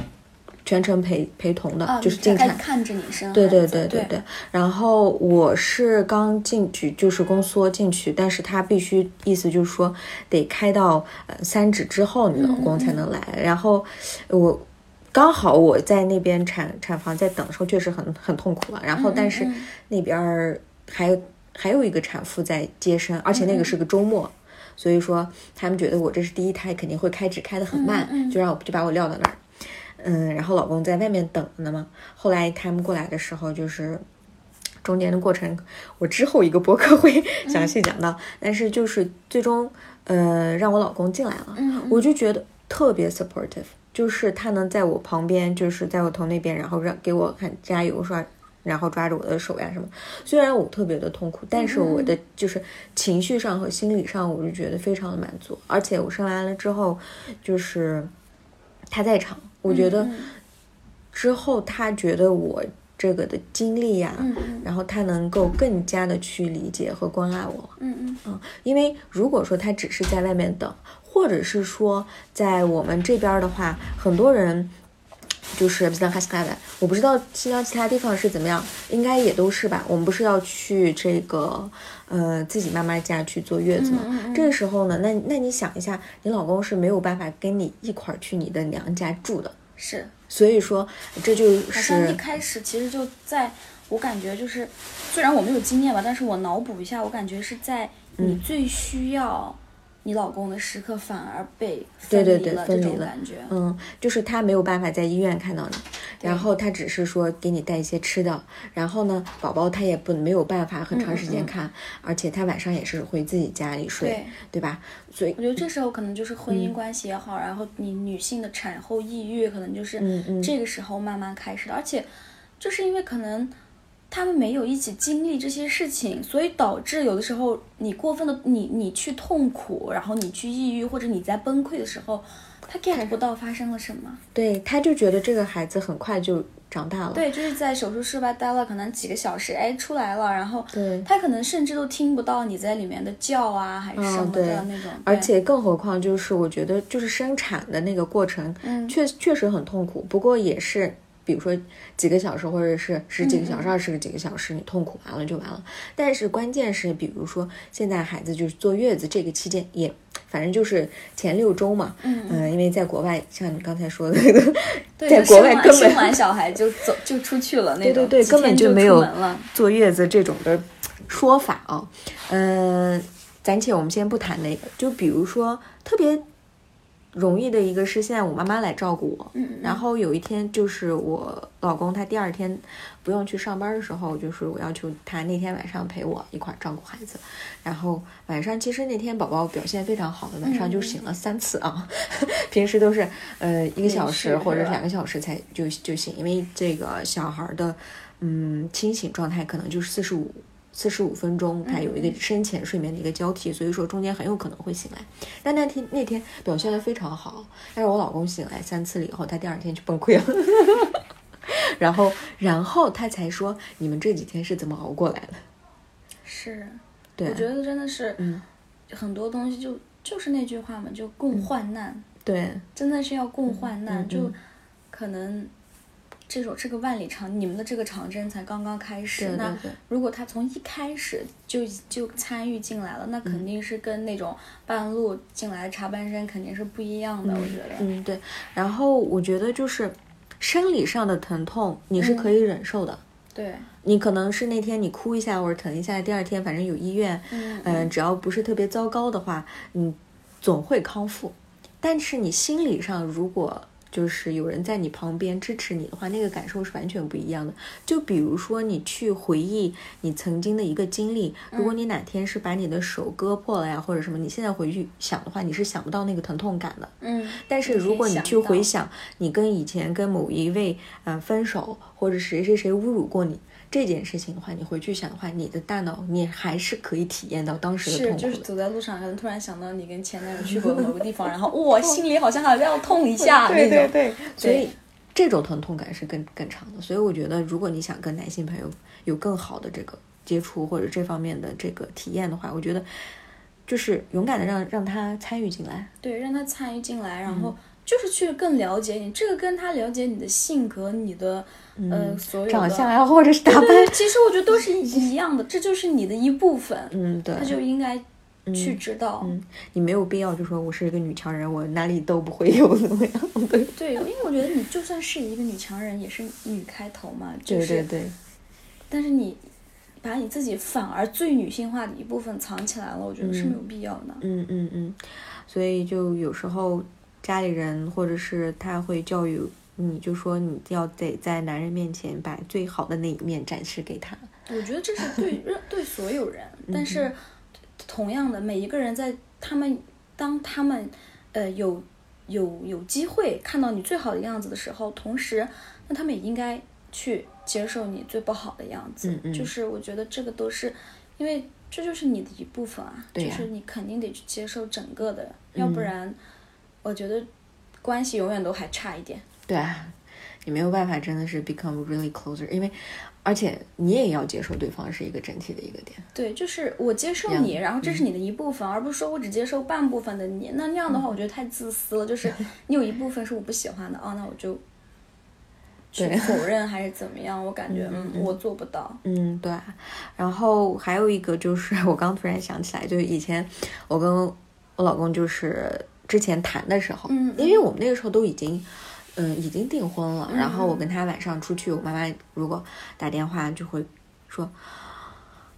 [0.66, 2.56] 全程陪陪同的，啊，就是进产。
[2.58, 4.22] 看着你生对对对对对，
[4.52, 9.94] 然后我是刚进去，就是宫缩进去，但是他必须意思就是说
[10.30, 13.20] 得开到呃三指之后，你老公才能来。
[13.42, 13.84] 然后
[14.28, 14.60] 我
[15.12, 18.82] 刚好我在那边产产房在等的时候，确实很很痛苦了。
[18.86, 19.56] 然后但是嗯
[19.90, 21.20] 那边儿还
[21.56, 24.32] 还有一个产妇在接生，而且那个是个周末。
[24.78, 29.36] 所以说，他们觉得我这是第一胎，肯定会开指开的很慢，就让我就把我撂到那儿。
[30.04, 31.88] 嗯，然后老公在外面等着呢嘛。
[32.16, 34.00] 后来他们过来的时候，就是
[34.84, 35.58] 中间的过程，
[35.98, 38.18] 我之后一个博客会详细讲到。
[38.40, 39.70] 但是就是最终，
[40.06, 48.24] 呃，让我老公进来了，嗯我就觉得特别 supportive，就是他能在我旁边，就是在我头那边，然后让给我喊加油说。
[48.64, 49.90] 然后抓着我的手呀什么，
[50.24, 52.62] 虽然我特别的痛苦，但是我的就是
[52.96, 55.58] 情绪上和心理上，我就觉得非常的满足。
[55.66, 56.96] 而且我生完了之后，
[57.44, 58.08] 就是
[58.92, 60.14] 他在场，我觉得嗯
[61.12, 62.64] 之后他觉得我
[62.98, 64.16] 这个的经历呀、
[64.64, 67.70] 然后他能够更加的去理解和关爱我。
[67.80, 68.18] 嗯嗯。
[68.26, 74.70] 嗯，因为如果说他只是在外面等，或者是说在我们这边儿的话，很多人
[75.58, 75.92] 就是
[76.80, 79.84] 我不知道新疆其他地方是怎么样，应该也都是吧。
[79.88, 81.70] 我们不是要去这个
[82.08, 84.00] 呃自己妈妈家去坐月子吗？
[84.06, 90.08] 嗯嗯嗯这个时候呢，那那你想一下，你老公是没有办法跟你一块儿去你的娘家住的，是。
[90.28, 90.88] 所以说
[91.24, 93.52] 这就好像一开始其实就在
[93.90, 94.68] 我感觉就是，
[95.12, 99.54] 虽然我没有经验吧，但是我脑补一下，我感觉是在你嗯最需要
[100.04, 103.36] 你老公的时刻，反而被对对分离了这对分离了种感觉。
[103.50, 105.76] 嗯，就是他没有办法在医院看到你，
[106.22, 114.80] 然后他只是说给你带一些吃的，然后呢，宝宝他也不没有办法很长时间看，而且他晚上也是回自己家里睡，对对吧？
[115.14, 120.02] 所以我觉得这时候可能就是婚姻关系也好，然后你女性的产后抑郁可能就是
[120.42, 122.04] 这个时候慢慢开始的，而且
[122.58, 123.48] 就是因为可能
[124.14, 132.22] 他们没有一起经历这些事情，所以导致有的时候你过分的你你去痛苦，然后你去抑郁或者你在崩溃的时候，
[132.68, 134.18] 他 get 不到发生了什么。
[134.34, 144.92] 对，他就觉得这个孩子很快就长大了，对，就是在手术室外待了可能几个小时，哎，出来了，然后对他可能甚至都听不到你在里面的叫啊，还是什么的那种。
[144.92, 150.94] 对而且更何况就是我觉得就是生产的那个过程，嗯确确实很痛苦，不过也是。
[151.24, 151.56] 比如说
[152.02, 155.64] 几个小时，或者是十几个小时、二十个几个小时，你痛苦完了就完了。
[155.96, 159.94] 但是关键是，比如说现在孩子就是坐月子这个期间，也
[160.28, 164.18] 反正就是前六周嘛，嗯因为在国外，像你刚才说的
[164.98, 169.06] 在国外根本生完小孩就走就出去了那种，对对对，根本就没有。
[169.54, 170.60] 坐月子这种的
[171.08, 171.88] 说法啊。
[172.32, 173.00] 嗯、
[173.44, 176.20] 暂且我们先不谈那个，就比如说特别
[177.14, 179.60] 容易的一个是，现在我妈妈来照顾我，嗯嗯。
[179.62, 182.58] 然后有一天就是我老公他第二天
[183.04, 187.20] 不用去上班的时候，就是我要求他那天晚上陪我一块儿照顾孩子，
[187.64, 191.88] 然后晚上其实那天宝宝表现非常好的，晚上就醒了三次啊，
[192.50, 193.06] 平时都是
[193.40, 197.76] 呃一个小时或者两个小时才就就醒，因为这个小孩儿的
[198.22, 200.34] 嗯清醒状态可能就是四十五
[200.74, 204.98] 四十五分钟，它有一个深浅睡眠的一个交替，所以说中间很有可能会醒来。
[205.44, 210.24] 但那天那天表现的非常好，但是我老公醒来三次了以后，他第二天就崩溃了。
[211.80, 215.34] 然后，然后他才说：“你们这几天是怎么熬过来的
[216.24, 216.68] 是，？”
[217.18, 218.42] 对，我觉得真的是，嗯，
[218.92, 224.08] 很多东西就就是那句话嘛，就共患难，对，真的是要共患难，嗯嗯。
[224.08, 224.32] 就
[224.92, 225.48] 可能
[226.34, 229.58] 这种这个万里长，你们的这个长征才刚刚开始，对对那
[229.90, 234.34] 如果他从一开始就就参与进来了，那肯定是跟那种
[234.66, 238.18] 半路进来的插班生肯定是不一样的，我觉得，嗯，对。
[238.54, 239.92] 然后我觉得就是
[240.40, 242.98] 生理上的疼痛你是可以忍受的，
[243.34, 249.94] 对，你可能是那天你哭一下或者疼一下，第二天反正有医院，嗯嗯、只要不是特别糟糕的话，你
[250.40, 251.34] 总会康复。
[251.82, 257.54] 但是你心理上如果就是有人在你旁边支持你的话，那个感受是完全不一样的。
[257.86, 266.90] 就比如说你去回忆你曾经的一个经历，如果你哪天是把你的手割破了呀，或者什么，你现在回去想的话，你是想不到那个疼痛感的。
[267.02, 273.38] 嗯，但是如果你去回想你跟以前跟某一位呃分手，或者谁谁谁侮辱过你
[273.72, 278.18] 这件事情的话，你回去想的话，你的大脑你还是可以体验到当时的痛，苦的。
[278.22, 283.90] 就是走在路上，可能突然想到你跟前男友去过某个地方，然后我 心里好像还要痛一下那种。
[283.92, 284.68] 对，所以
[285.16, 286.82] 这种疼痛感是更更长的。
[286.82, 288.70] 所以我觉得，如果你想跟男性朋友
[289.06, 292.84] 有更好的这个接触或者这方面的这个体验的话，我觉得
[293.66, 295.90] 就是勇敢的让让他参与进来。
[296.02, 297.56] 对，让他参与进来，然嗯后
[297.92, 301.44] 就是去更了解你，这个跟他了解你的性格、你的、
[301.90, 308.02] 呃所有长相呀，或者是打扮，对，其实我觉得都是一样的，这就是你的一部分，嗯，对，他就应该
[308.54, 309.26] 去知道。
[309.26, 313.60] 嗯，你没有必要就说我是一个女强人，我哪里都不会有怎么样的。
[313.78, 318.12] 对，因为我觉得你就算是一个女强人，也是女开头嘛，就是，对对对，
[318.88, 319.36] 但是你
[320.02, 324.16] 把你自己反而最女性化的一部分藏起来了，我觉得是没有必要的。
[324.22, 324.96] 嗯嗯嗯，
[325.46, 326.82] 所以就有时候
[327.24, 329.42] 家里人或者是他会教育
[329.76, 334.18] 你，就说你要得在男人面前把最好的那一面展示给他。
[334.50, 337.12] 我觉得这是对 任对所有人，嗯但是
[337.88, 339.78] 同样的，每一个人在他们
[340.16, 340.90] 当他们
[341.32, 341.82] 呃有
[342.28, 345.48] 有有机会看到你最好的样子的时候，同时，
[345.88, 349.10] 那他们也应该去接受你最不好的样子。
[349.12, 350.74] 嗯嗯就是我觉得这个都是
[351.18, 356.14] 因为这就是你的一部分啊，就是你肯定得去接受整个的，要不然
[356.84, 357.24] 我觉得
[357.82, 359.20] 关系永远都还差一点。
[359.48, 359.88] 对啊，
[360.46, 362.72] 你没有办法真的是 become really closer，因为
[363.24, 366.02] 而且你也要接受对方是一个整体的一个点。
[366.14, 370.52] 对，就是我接受你，然后这是你的一部分，而不是说我只接受半部分的你。
[370.56, 372.06] 那那样的话，我觉得太自私了。
[372.06, 372.34] 就是
[372.68, 374.58] 你有一部分是我不喜欢的，哦，那我就
[375.92, 377.44] 去否认还是怎么样？
[377.46, 378.92] 我感觉，嗯，我做不到。
[379.04, 379.52] 嗯，对。
[380.16, 383.46] 然后还有一个就是， 我刚突然想起来，就是以前
[383.88, 384.36] 我跟我
[384.78, 385.70] 老公就是
[386.12, 388.64] 之前谈的时候，嗯因为我们那个时候都已经。
[389.16, 390.32] 嗯，已经订婚了。
[390.34, 392.64] 然后我跟他晚上出去，我妈妈如果
[392.98, 393.86] 打电话就会
[394.30, 394.50] 说：“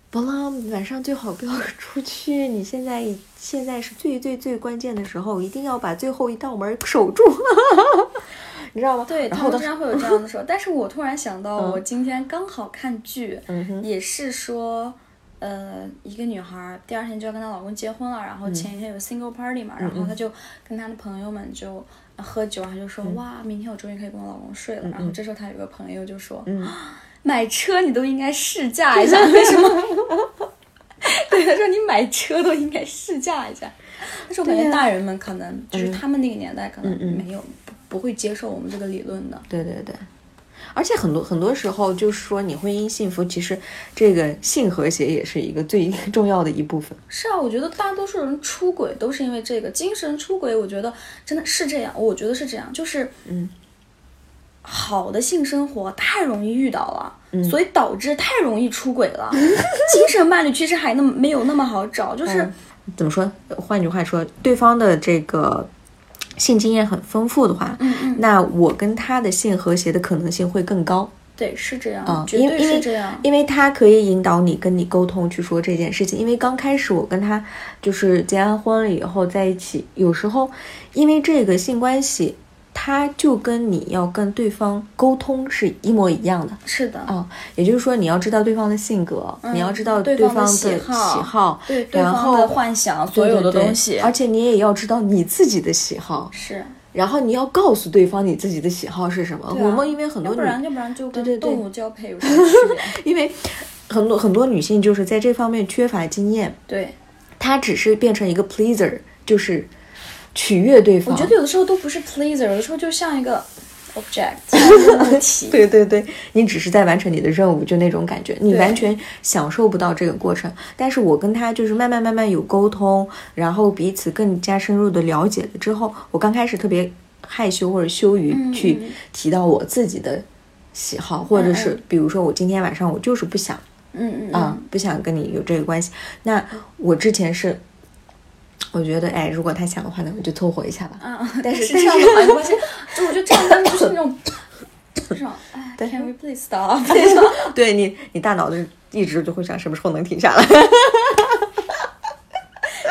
[0.09, 2.47] 波浪，晚上最好不要 出去。
[2.47, 3.05] 你现在
[3.37, 7.23] 现在是最最最关键的时候，一定要把最后一道门守住。
[8.73, 9.05] ”你知道吗？
[9.07, 10.43] 对，然后当他们经常会有这样的时候。
[10.47, 13.39] 但是我突然想到，嗯我今天刚好看剧，
[13.83, 14.91] 也是说。
[15.43, 20.31] 呃，一个女孩儿第二天就要跟她老公结婚了，然嗯后前一天有 single party 嘛，然后她就
[20.65, 24.87] 跟她的朋友们就呃喝酒，然后就说、嗯哇，明天我终于可以跟我老公睡了。
[24.89, 26.65] 然后这时候她有个朋友就说，嗯
[27.23, 29.69] 买车你都应该试驾一下，为什么？
[31.29, 33.69] 对，他说你买车都应该试驾一下。
[34.27, 39.41] 但是我感觉大人们可能就是他们那个年代可能没有不不会接受我们这个理论的。
[39.49, 39.93] 对对对，
[40.73, 43.57] 而且很多很多时候就是说，你婚姻幸福，其实
[43.95, 46.97] 这个性和谐也是一个最重要的一部分。
[47.07, 50.55] 是啊，我觉得大多数人出轨都是因为这个精神出轨。
[50.55, 50.93] 我觉得
[51.25, 53.49] 真的是这样，我觉得是这样，就是嗯，
[54.61, 59.29] 好的性生活太容易遇到了，嗯所以导致太容易出轨了。
[59.93, 62.53] 精神伴侣其实还那么没有那么好找，就是、嗯
[62.97, 63.31] 怎么说？
[63.55, 65.65] 换句话说，对方的这个
[66.37, 71.09] 性经验很丰富的话，嗯嗯，那我跟他的性和谐的可能性会更高。
[71.35, 73.19] 对，是这样，啊，绝对因为因为是这样。
[73.23, 76.19] 因为他可以引导你跟你沟通去说这件事情。
[76.19, 77.43] 因为刚开始我跟他
[77.81, 80.49] 就是结完婚了以后在一起，有时候
[80.93, 82.35] 因为这个性关系，
[82.73, 86.51] 他就跟你要跟对方沟通是一模一样的。
[86.65, 96.65] 是的，啊，也就是说，你要知道对方的性格，你要知道嗯对方的喜好对对然后方的幻想，所有的对对对东西，而且你也要知道你自己的喜好，是。
[96.91, 99.47] 然后你要告诉对方你自己的喜好是什么。
[99.47, 102.77] 啊我们因为很多女要不然要不然就跟对对对动物交配有什么区别？
[103.11, 103.31] 因为
[103.89, 106.93] 很多很多女性就是在这方面缺乏经验，对，
[107.39, 109.67] 她只是变成一个 pleaser，就是
[110.35, 111.13] 取悦对方。
[111.13, 113.43] 我觉得有的时候都不是 pleaser，有的时候就像一个
[113.95, 114.33] object。
[115.51, 120.51] 对对对，你只是在完成你的任务，就那种感觉，你完全享受不到这个过程。
[120.75, 126.91] 但是我跟他就是慢慢慢慢有沟通，然后彼此更加深入的了解了之后，我刚开始特别
[127.21, 130.23] 害羞或者羞于嗯去嗯提到我自己的
[130.73, 133.59] 喜好，或者嗯是比如说我今天晚上我就是不想
[133.93, 135.91] 嗯嗯啊、不想跟你有这个关系。
[136.23, 136.43] 那
[136.77, 137.59] 我之前是。
[138.71, 140.97] 我觉得，哎，如果他想的话，那我就凑合一下吧。
[141.03, 142.53] 嗯，但是是这样的嘛，没关系。
[142.95, 144.17] 就我觉得这样的就是那种，
[145.09, 146.79] 这种，哎，Can we please stop？
[147.53, 148.57] 对 你，你大脑就
[148.91, 150.45] 一直就会想什么时候能停下来。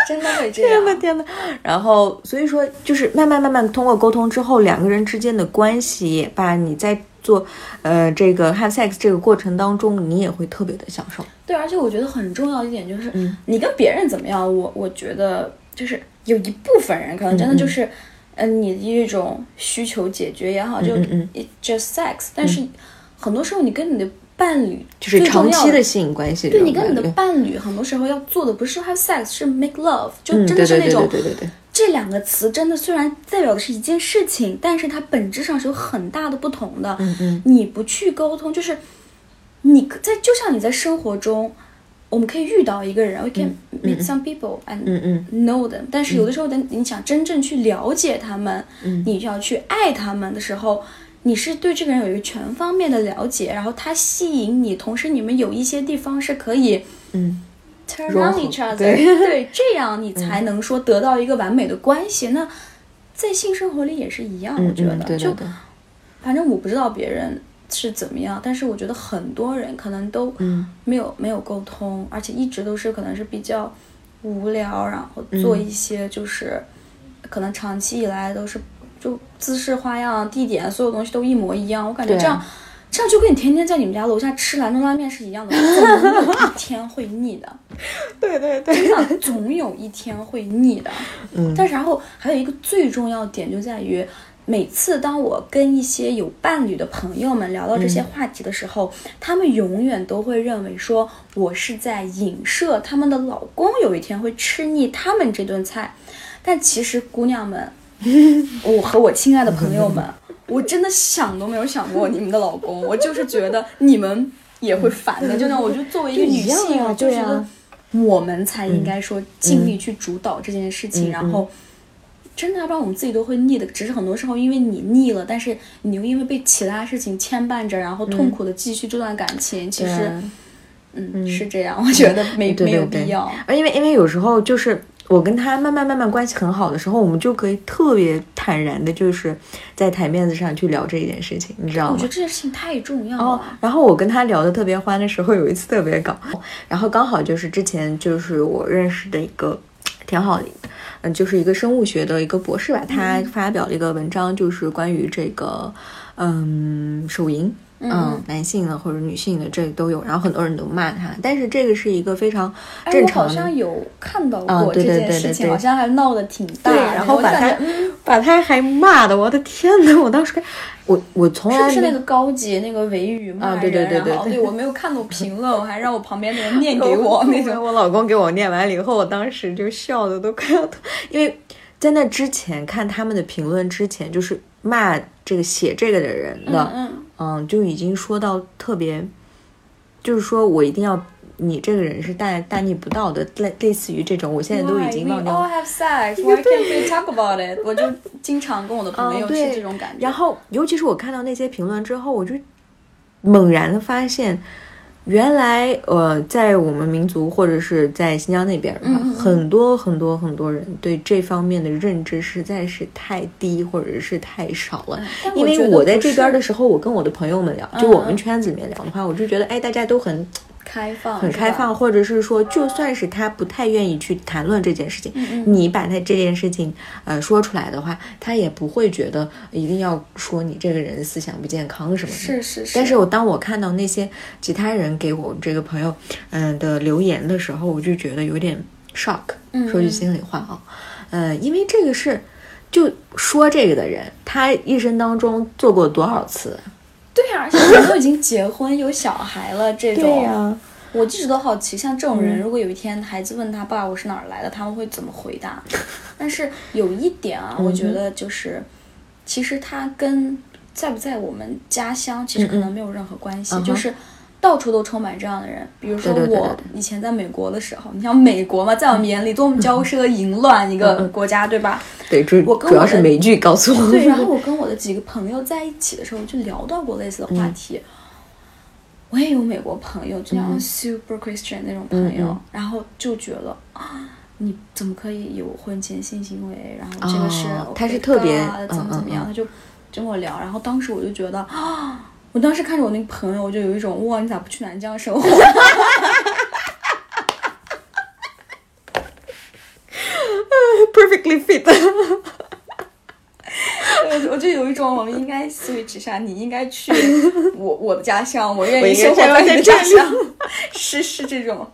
[0.09, 0.85] 真的会这样。
[0.85, 1.25] 天呐天呐，
[1.63, 7.47] 然后所以说就是慢慢慢慢通过沟通之后，两个人之间的关系也罢，你在做
[7.83, 11.25] 呃这个 have sex 这个过程当中，你也会特别的享受。
[11.47, 17.89] 对，而且我觉得很重要一点就是，嗯你跟别人怎么样，我我觉得就是有一部分人可能真的就是，
[18.35, 21.29] 嗯、你的一种需求解决也好，就嗯嗯。
[21.35, 22.63] it just sex，但是
[23.19, 36.97] 很多时候你跟你的伴侣就是长期的吸引关系对你跟你的伴侣，很多时候要做的不是 have sex，是 make love，就嗯，真的是那种对对对对，这两个词真的虽然代表的是一件事情，但是它本质上是有很大的不同的。
[37.01, 37.43] 嗯嗯。
[37.47, 38.77] 你不去沟通，就是
[39.63, 41.53] 你在就像你在生活中，
[42.11, 44.85] 我们可以遇到一个人，we can meet some people and
[45.33, 49.03] know them，但是有的时候等你想真正去了解他们，嗯。
[49.07, 50.83] 你就要去爱他们的时候。
[51.25, 56.83] 你是对这个人有一个全方面的了解，然后他吸引你，同时你们有一些地方是可以
[57.13, 57.41] 嗯
[57.89, 62.29] turn on each other，对对， 这样你才能说得到一个完美的关系。
[62.29, 62.47] 那
[63.15, 65.37] 在性生活里也是一样，我嗯觉得，嗯，对对就，
[66.23, 67.41] 反正我不知道别人
[67.71, 73.73] 是怎么样，但是我觉得很多人可能都嗯没有、没有沟通，而且一直都是可能是比较
[74.23, 76.63] 无聊，然后做嗯一些就是、
[77.29, 78.61] 可能长期以来都是
[79.01, 81.87] 就姿势、花样、地点，所有东西都一模一样。
[81.87, 82.41] 我感觉这样。
[82.93, 87.51] 这样就跟你天天在你们家楼下吃兰州拉面是一样的， 总有一天会腻的。
[88.21, 90.91] 对对对，真的总有一天会腻的。
[91.35, 94.07] 嗯但是然后还有一个最重要点就在于，
[94.45, 105.95] 每次当我跟一些有伴侣的朋友们聊到这些话题的时候，他们永远都会认为说我是在影射他们的老公有一天会吃腻他们这顿菜。
[106.43, 107.73] 但其实姑娘们，
[108.65, 110.05] 我和我亲爱的朋友们，
[110.53, 115.37] 我真的想都没有想过你们的老公，我就是觉得你们也会烦的。
[115.37, 117.45] 就那我就作为一个女性，样呀我就觉得
[117.93, 121.49] 我们才应该说尽力去主导这件事情，然后。
[122.35, 123.67] 真的，要不然我们自己都会腻的。
[123.67, 129.71] 只是很多时候，因为你腻了，但是你又因为被其他事情牵绊着，然后痛苦的继续这段感情。
[129.71, 130.11] 其实，
[130.95, 133.31] 嗯，是这样，我觉得没没有必要。
[133.47, 139.37] 而因为因为有时候就是我跟他慢慢慢慢关系很好的时候，我们就可以特别坦然的，就是
[139.77, 142.09] 在台面子上去聊这一件事情，你知道吗我觉得？
[142.09, 146.17] 这件事情太重要哦了。，然后我跟他聊的特别欢的时候，有一次特别搞，
[146.67, 149.61] 然后刚好就是之前就是我认识的一个
[150.07, 150.45] 挺好的，
[151.03, 155.71] 嗯，就是一个生物学的一个博士吧，他发表了一个文章，就是关于这个
[156.17, 157.55] 嗯手淫。
[157.83, 162.47] 嗯，男性的或者女性的这都有，然后很多人都骂他，但是这个是一个非常
[162.85, 167.57] 哎，我正常的，好像有看到过这件事情，好像还闹得挺大，然然后把他
[168.05, 169.95] 把他还骂的，我的天呐！
[170.01, 170.45] 我当时看，
[170.87, 173.57] 我我从来没是是那个高级那个维语骂人？
[173.59, 177.61] 啊对对对对我没有看到评论，我还让我旁边的人念给我 那个。
[177.61, 180.79] 我老公给我念完了以后，我当时就笑的都快要吐，
[181.11, 181.41] 因为
[181.79, 189.07] 在那之前看他们的评论之前，就是骂这个写这个的人的，嗯嗯就已经说到特别，
[190.03, 191.05] 就是说我一定要
[191.39, 195.11] 你这个人是大大逆不道的，类类似于这种，我现在都已经 Why?
[195.11, 195.49] 忘 We 掉 all。
[195.49, 196.23] have sex.
[196.23, 197.61] Why can't we talk about it?
[197.65, 197.85] 我就
[198.23, 200.05] 经常跟我的朋友是这种感觉。
[200.05, 202.35] 然后，尤其是我看到那些评论之后，我就
[203.23, 204.41] 猛然的发现，
[205.05, 208.75] 原来呃，在我们民族或者是在新疆那边
[209.19, 215.01] 很多很多很多人对这方面的认知实在是太低或者是太少了。
[215.35, 220.27] 因为我在这边的时候，我跟我的朋友们聊，就我们圈子里面聊的话，我就觉得，哎，大家都很
[220.73, 221.75] 开放，很开放，。
[221.75, 226.73] 或者是说，就算是他不太愿意去谈论这件事情，嗯你把他这件事情
[227.05, 232.17] 呃说出来的话，他也不会觉得一定要说你这个人思想不健康什么的。
[232.17, 232.75] 是是是。
[232.75, 234.09] 但是我当我看到那些
[234.41, 235.95] 其他人给我这个朋友
[236.31, 238.59] 嗯、的留言的时候，我就觉得有点
[238.95, 239.21] shock。
[239.53, 240.63] 嗯说句心里话啊，
[241.11, 242.19] 嗯、因为这个是
[242.71, 246.59] 就说这个的人，他一生当中做过多少次？
[247.15, 250.23] 对呀、而且人都已经结婚有小孩了，这种。
[250.23, 250.57] 呀、
[250.93, 255.63] 我一直都好奇，像这种嗯人，如果有一天孩子问他爸我是哪儿来的，他们会怎么回答？
[256.17, 258.63] 但是有一点啊，嗯我觉得就是，
[259.27, 260.37] 其实他跟
[260.75, 263.93] 在不在我们家乡其实可能没有任何关系，就是。
[264.43, 271.81] 到处都充满这样的人，比如说我以前在美国的时候，你像美国嘛，在我们眼里多么骄奢淫乱一个国家，对吧？
[272.11, 273.91] 对，主我跟主要是美剧告诉我。
[273.93, 277.81] 对，然后我跟我的几个朋友在一起的时候，就聊到过类似的话嗯题。
[279.11, 286.77] 我也有美国朋友，就像 super Christian 那种朋友，然后就觉得啊，你怎么可以有婚前性行为？
[286.81, 289.25] 然后这个是、哦他是特别怎么怎么样？
[289.25, 289.47] 他就
[289.95, 295.29] 跟我聊，然后当时我就觉得啊，我当时看着我那个朋友，我就有一种哇，你咋不去南疆生活？
[300.95, 301.63] perfectly fit。
[304.05, 306.93] 我我就有一种我们应该 switch 下，你应该去
[307.55, 310.13] 我我的家乡，我愿意生活在你的家乡，
[310.73, 311.71] 是是这种。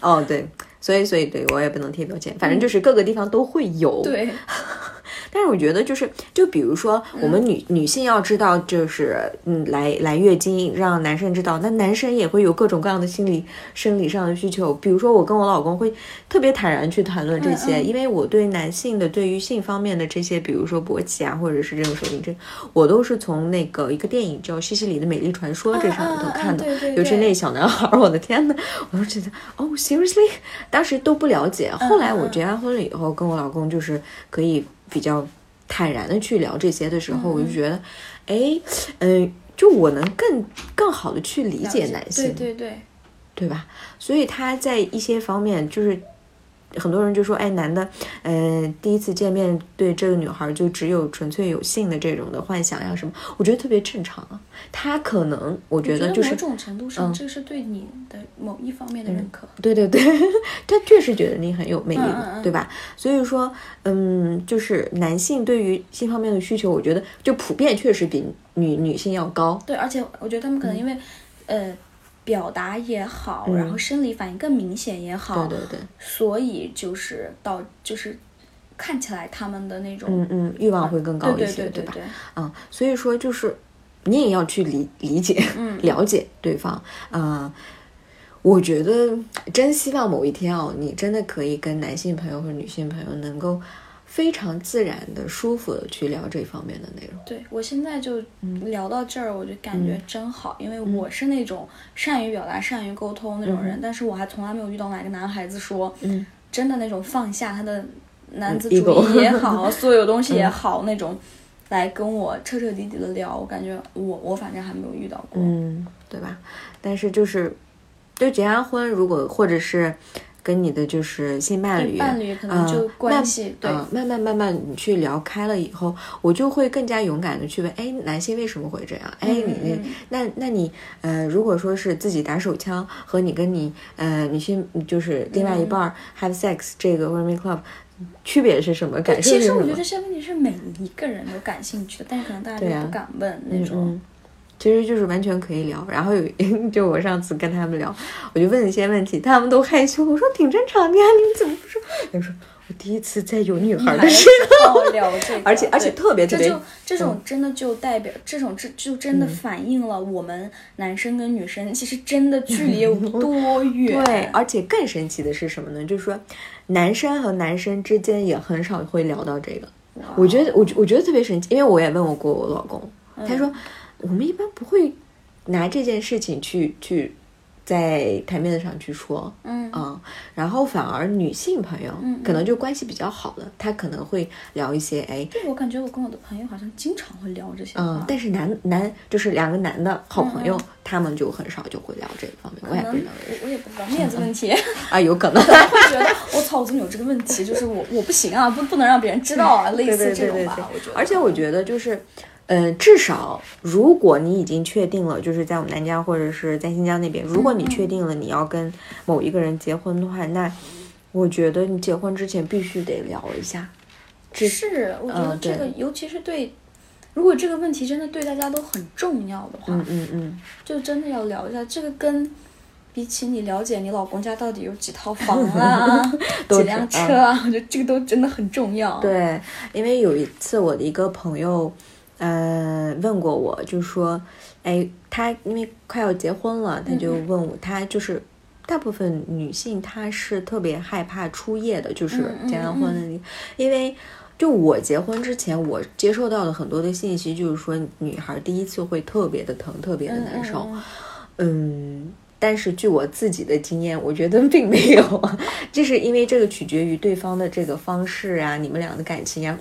[0.00, 0.48] 哦，对，
[0.80, 4.02] 所以所以对我也不能贴标签，反正就是各个地方都会有。
[4.02, 4.28] 对，
[5.32, 14.74] 但是我觉得就是，就比如说我们女、女性要知道，就是嗯，来来月经，让男生知道，那男生也会有各种各样的心理生理上的需求。
[14.74, 15.92] 比如说我跟我老公会
[16.28, 22.34] 特别坦然去谈论这些，嗯嗯因为我对男性的对于性方面的这些，比如说勃起啊，或者是这种手淫症，
[22.72, 28.54] 我都是从那个一个电影叫《西西里的美丽传说》这上面头看的，尤其那小男孩儿，我的天呐，
[28.90, 29.26] 我就觉得
[29.56, 30.30] 哦，seriously，
[30.70, 31.70] 当时都不了解。
[31.70, 35.26] 后来我嗯结完婚了以后，跟我老公就是可以比较
[35.68, 37.80] 坦然的去聊这些的时候，我就觉得，
[38.26, 38.60] 哎，
[38.98, 42.80] 嗯、就我能更更好的去理解男性，对对对，
[43.34, 43.66] 对吧？
[43.98, 46.00] 所以他在一些方面就是。
[46.76, 47.88] 很多人就说，哎，男的，
[48.22, 54.40] 嗯、第一次见面对这个女孩就只有纯粹有性的这种的幻想呀什么，我觉得特别正常啊。
[54.70, 59.48] 他可能，我觉得就是某种程度上，嗯这是对你的某一方面的认可。
[59.60, 60.00] 对对对，
[60.66, 62.68] 他确实觉得你很有魅力嘛，嗯嗯嗯对吧？
[62.96, 63.50] 所以说，
[63.84, 69.60] 嗯，就是男性对于性方面的需求，我觉得就普遍确实比女女性要高。
[69.66, 70.96] 对，而且我觉得他们可能因为，
[71.46, 71.74] 呃，
[72.24, 78.18] 表达也好，然后生理反应更明显也好，嗯对对对，所以就是到就是
[78.76, 81.70] 看起来他们的那种，嗯嗯，欲望会更高一些，吧？
[81.74, 82.02] 对对对，
[82.36, 83.56] 嗯，所以说就是
[84.04, 86.82] 你也要去理理解、嗯 了解对方。
[87.10, 87.50] 嗯，
[88.42, 89.18] 我觉得
[89.52, 93.60] 真希望某一天哦，你真的可以跟男性朋友或者女性朋友能够
[94.10, 97.22] 非常自然的、舒服的去聊这方面的内容。
[97.24, 98.68] 对我现在就嗯。
[98.68, 106.26] 聊到这儿，我就感觉真好，因为我是那种善于表达、善于沟通那种人，但是我还从来没有遇到哪个男孩子说，嗯。
[106.50, 107.84] 真的那种放下他的
[108.32, 111.16] 男子嗯主义也好， 所有东西也好，那种
[111.68, 115.40] 来跟我彻彻底底的聊，我感觉我我反正还没有遇到过。
[115.40, 116.36] 嗯，对吧？
[116.82, 117.54] 但是就是，
[118.16, 119.94] 就结完婚，如果或者是
[120.42, 129.04] 跟你的就是性伴侣，伴侣可能就嗯关系对慢嗯慢慢慢慢你去聊开了以后，我就会更加勇敢的去问，哎，男性为什么会这样？
[129.20, 130.70] 哎，嗯你嗯那那你
[131.00, 137.60] 呃，如果说是自己打手枪和你跟你呃女性就是另外一半儿 have sex 这个或者 make love。
[138.24, 138.98] 区别是什么？
[139.02, 139.42] 感受其？
[139.42, 144.00] 实我觉得这些问题是每一个人都感兴趣的，但是可能大家都不敢问那种。
[144.60, 145.84] 嗯，其实就是完全可以聊。
[145.90, 147.94] 然后有 就我上次跟他们聊，
[148.34, 150.04] 我就问一些问题，他们都害羞。
[150.04, 151.80] 我说挺正常的呀，你怎么不说？
[152.12, 152.32] 他说
[152.68, 154.28] 我第一次在有女孩的时
[154.64, 154.90] 候。
[154.90, 164.04] 聊这个，而且而且特别特别嗯这就这种真的就代表这种这就真的反映了我们男生跟女生其实真的距离有多远。
[164.04, 165.84] 对，而且更神奇的是什么呢？
[165.84, 166.18] 就是说，
[166.66, 169.68] 男生和男生之间也很少会聊到这个。
[170.16, 172.82] 我觉得，我我觉得特别神奇，因为我也问我过我老公，
[173.26, 173.50] 他说
[174.02, 174.92] 我们一般不会
[175.46, 177.14] 拿这件事情去去
[177.64, 180.00] 在台面上去说，嗯嗯，
[180.34, 181.92] 然后反而女性朋友
[182.24, 187.74] 可能就关系比较好的，他可能会聊一些，哎，对我感觉我跟我的朋友好像经常会聊这些。
[187.78, 194.52] 嗯，但是男男就是两个男的好朋友，他们就很少就会聊这方面，我也不知道我我也不知道面子问题，
[194.90, 195.40] 啊，有可能。
[195.40, 197.44] 会觉得我操，我怎么有这个问题？
[197.44, 200.96] 就是我我不行啊，不不能让别人知道啊，类似这种吧我觉得。
[200.96, 202.04] 而且我觉得就是，
[202.50, 208.72] 呃，至少如果你已经确定了，就是在我们南疆或者是在新疆那边，如果你确定了你要跟
[209.06, 210.50] 某一个人结婚的话，那
[211.12, 213.68] 我觉得你结婚之前必须得聊一下。
[214.32, 216.52] 只是，我觉得嗯这个尤其是对，
[217.14, 222.28] 如果这个问题真的对大家都很重要的话，嗯嗯嗯，就真的要聊一下这个跟。
[222.92, 226.02] 比起你了解你老公家到底有几套房啊，
[226.50, 229.40] 几辆车啊，我觉得这个都真的很重要。，对，
[229.72, 231.72] 因为有一次我的一个朋友。
[232.20, 234.22] 呃问过我，就说，
[234.62, 238.22] 哎，她因为快要结婚了，她就问我，她就是
[238.64, 243.24] 大部分女性她是特别害怕初夜的，就是结完婚的那个，
[243.56, 243.96] 因为。
[244.40, 250.66] 就我结婚之前，我接受到的很多的信息，就是说女孩第一次会特别的疼，特别的难受。
[250.72, 250.82] 嗯
[251.36, 255.22] 嗯，但是据我自己的经验，我觉得 并没有，
[255.70, 259.58] 就是因为这个取决于对方的这个方式啊，你们俩的感情呀、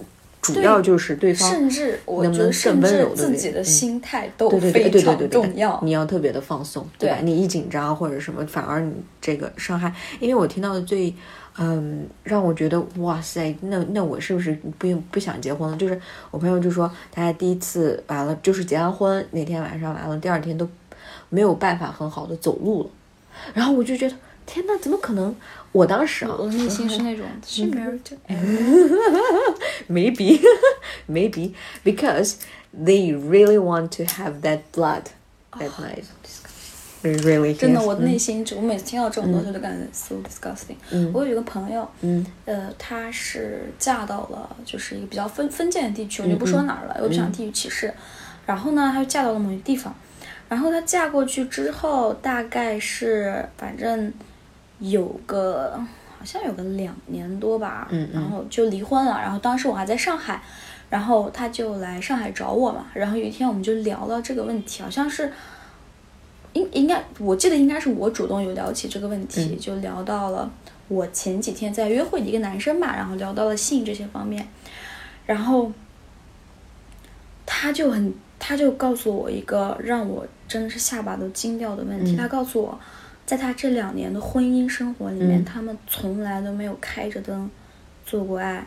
[0.53, 5.79] 主要就是对方甚至我能不能觉得，甚至自己的嗯心态都对对对非常重要。
[5.83, 7.17] 你要特别的放松，对吧？
[7.17, 8.91] 对你一紧张或者什么，反而你
[9.21, 11.13] 这个伤害，因为我听到的最，
[11.57, 15.77] 嗯，让我觉得哇塞，那那我是不是不用不想结婚了？
[15.77, 15.99] 就是
[16.31, 20.67] 我朋友就说，他第一次完了，就是结完婚那天晚上完了，第二天都
[21.29, 22.89] 没有办法很好的走路了，
[23.53, 25.35] 然后我就觉得天呐，怎么可能？
[25.71, 27.25] 我当时啊，我的内心是那种
[29.89, 30.39] maybe
[31.07, 31.53] maybe
[31.83, 32.35] because
[32.73, 35.03] they really want to have that blood
[35.57, 36.03] that night.
[37.01, 38.11] Really 真的我的嗯。
[38.11, 40.75] 内心，我每次听到这种东西，都感觉 so disgusting。
[40.91, 41.09] 嗯。
[41.13, 42.25] 我有一个朋友，嗯。
[42.45, 47.93] 呃，她是嫁到了就是一个比较封封建的地区，我就不说哪儿了，我不想地域歧视。
[48.45, 49.95] 然后呢，她就嫁到了某一个地方，
[50.49, 54.11] 然后她嫁过去之后，大概是反正
[54.79, 55.79] 有个
[56.17, 59.19] 好像有个两年多吧，嗯嗯然后就离婚了。
[59.19, 60.41] 然后当时我还在上海，
[60.89, 62.87] 然后他就来上海找我嘛。
[62.93, 65.31] 然后有一天我们就聊到这个问题，好像是。
[66.53, 70.51] 应应该，我记得应该是我主动有聊起这个问题，嗯就聊到了
[70.87, 74.47] 我前几天在约会的一个男生吧，然后聊到了性这些方面，
[75.27, 75.71] 然后
[77.45, 82.79] 他就很，他就告诉我一个让我真的是下巴都惊掉的问题，嗯他告诉我，
[83.29, 85.45] 在他这两年的婚姻生活里面，嗯。
[85.45, 87.47] 他们从来都没有开着灯
[88.03, 88.65] 做过爱，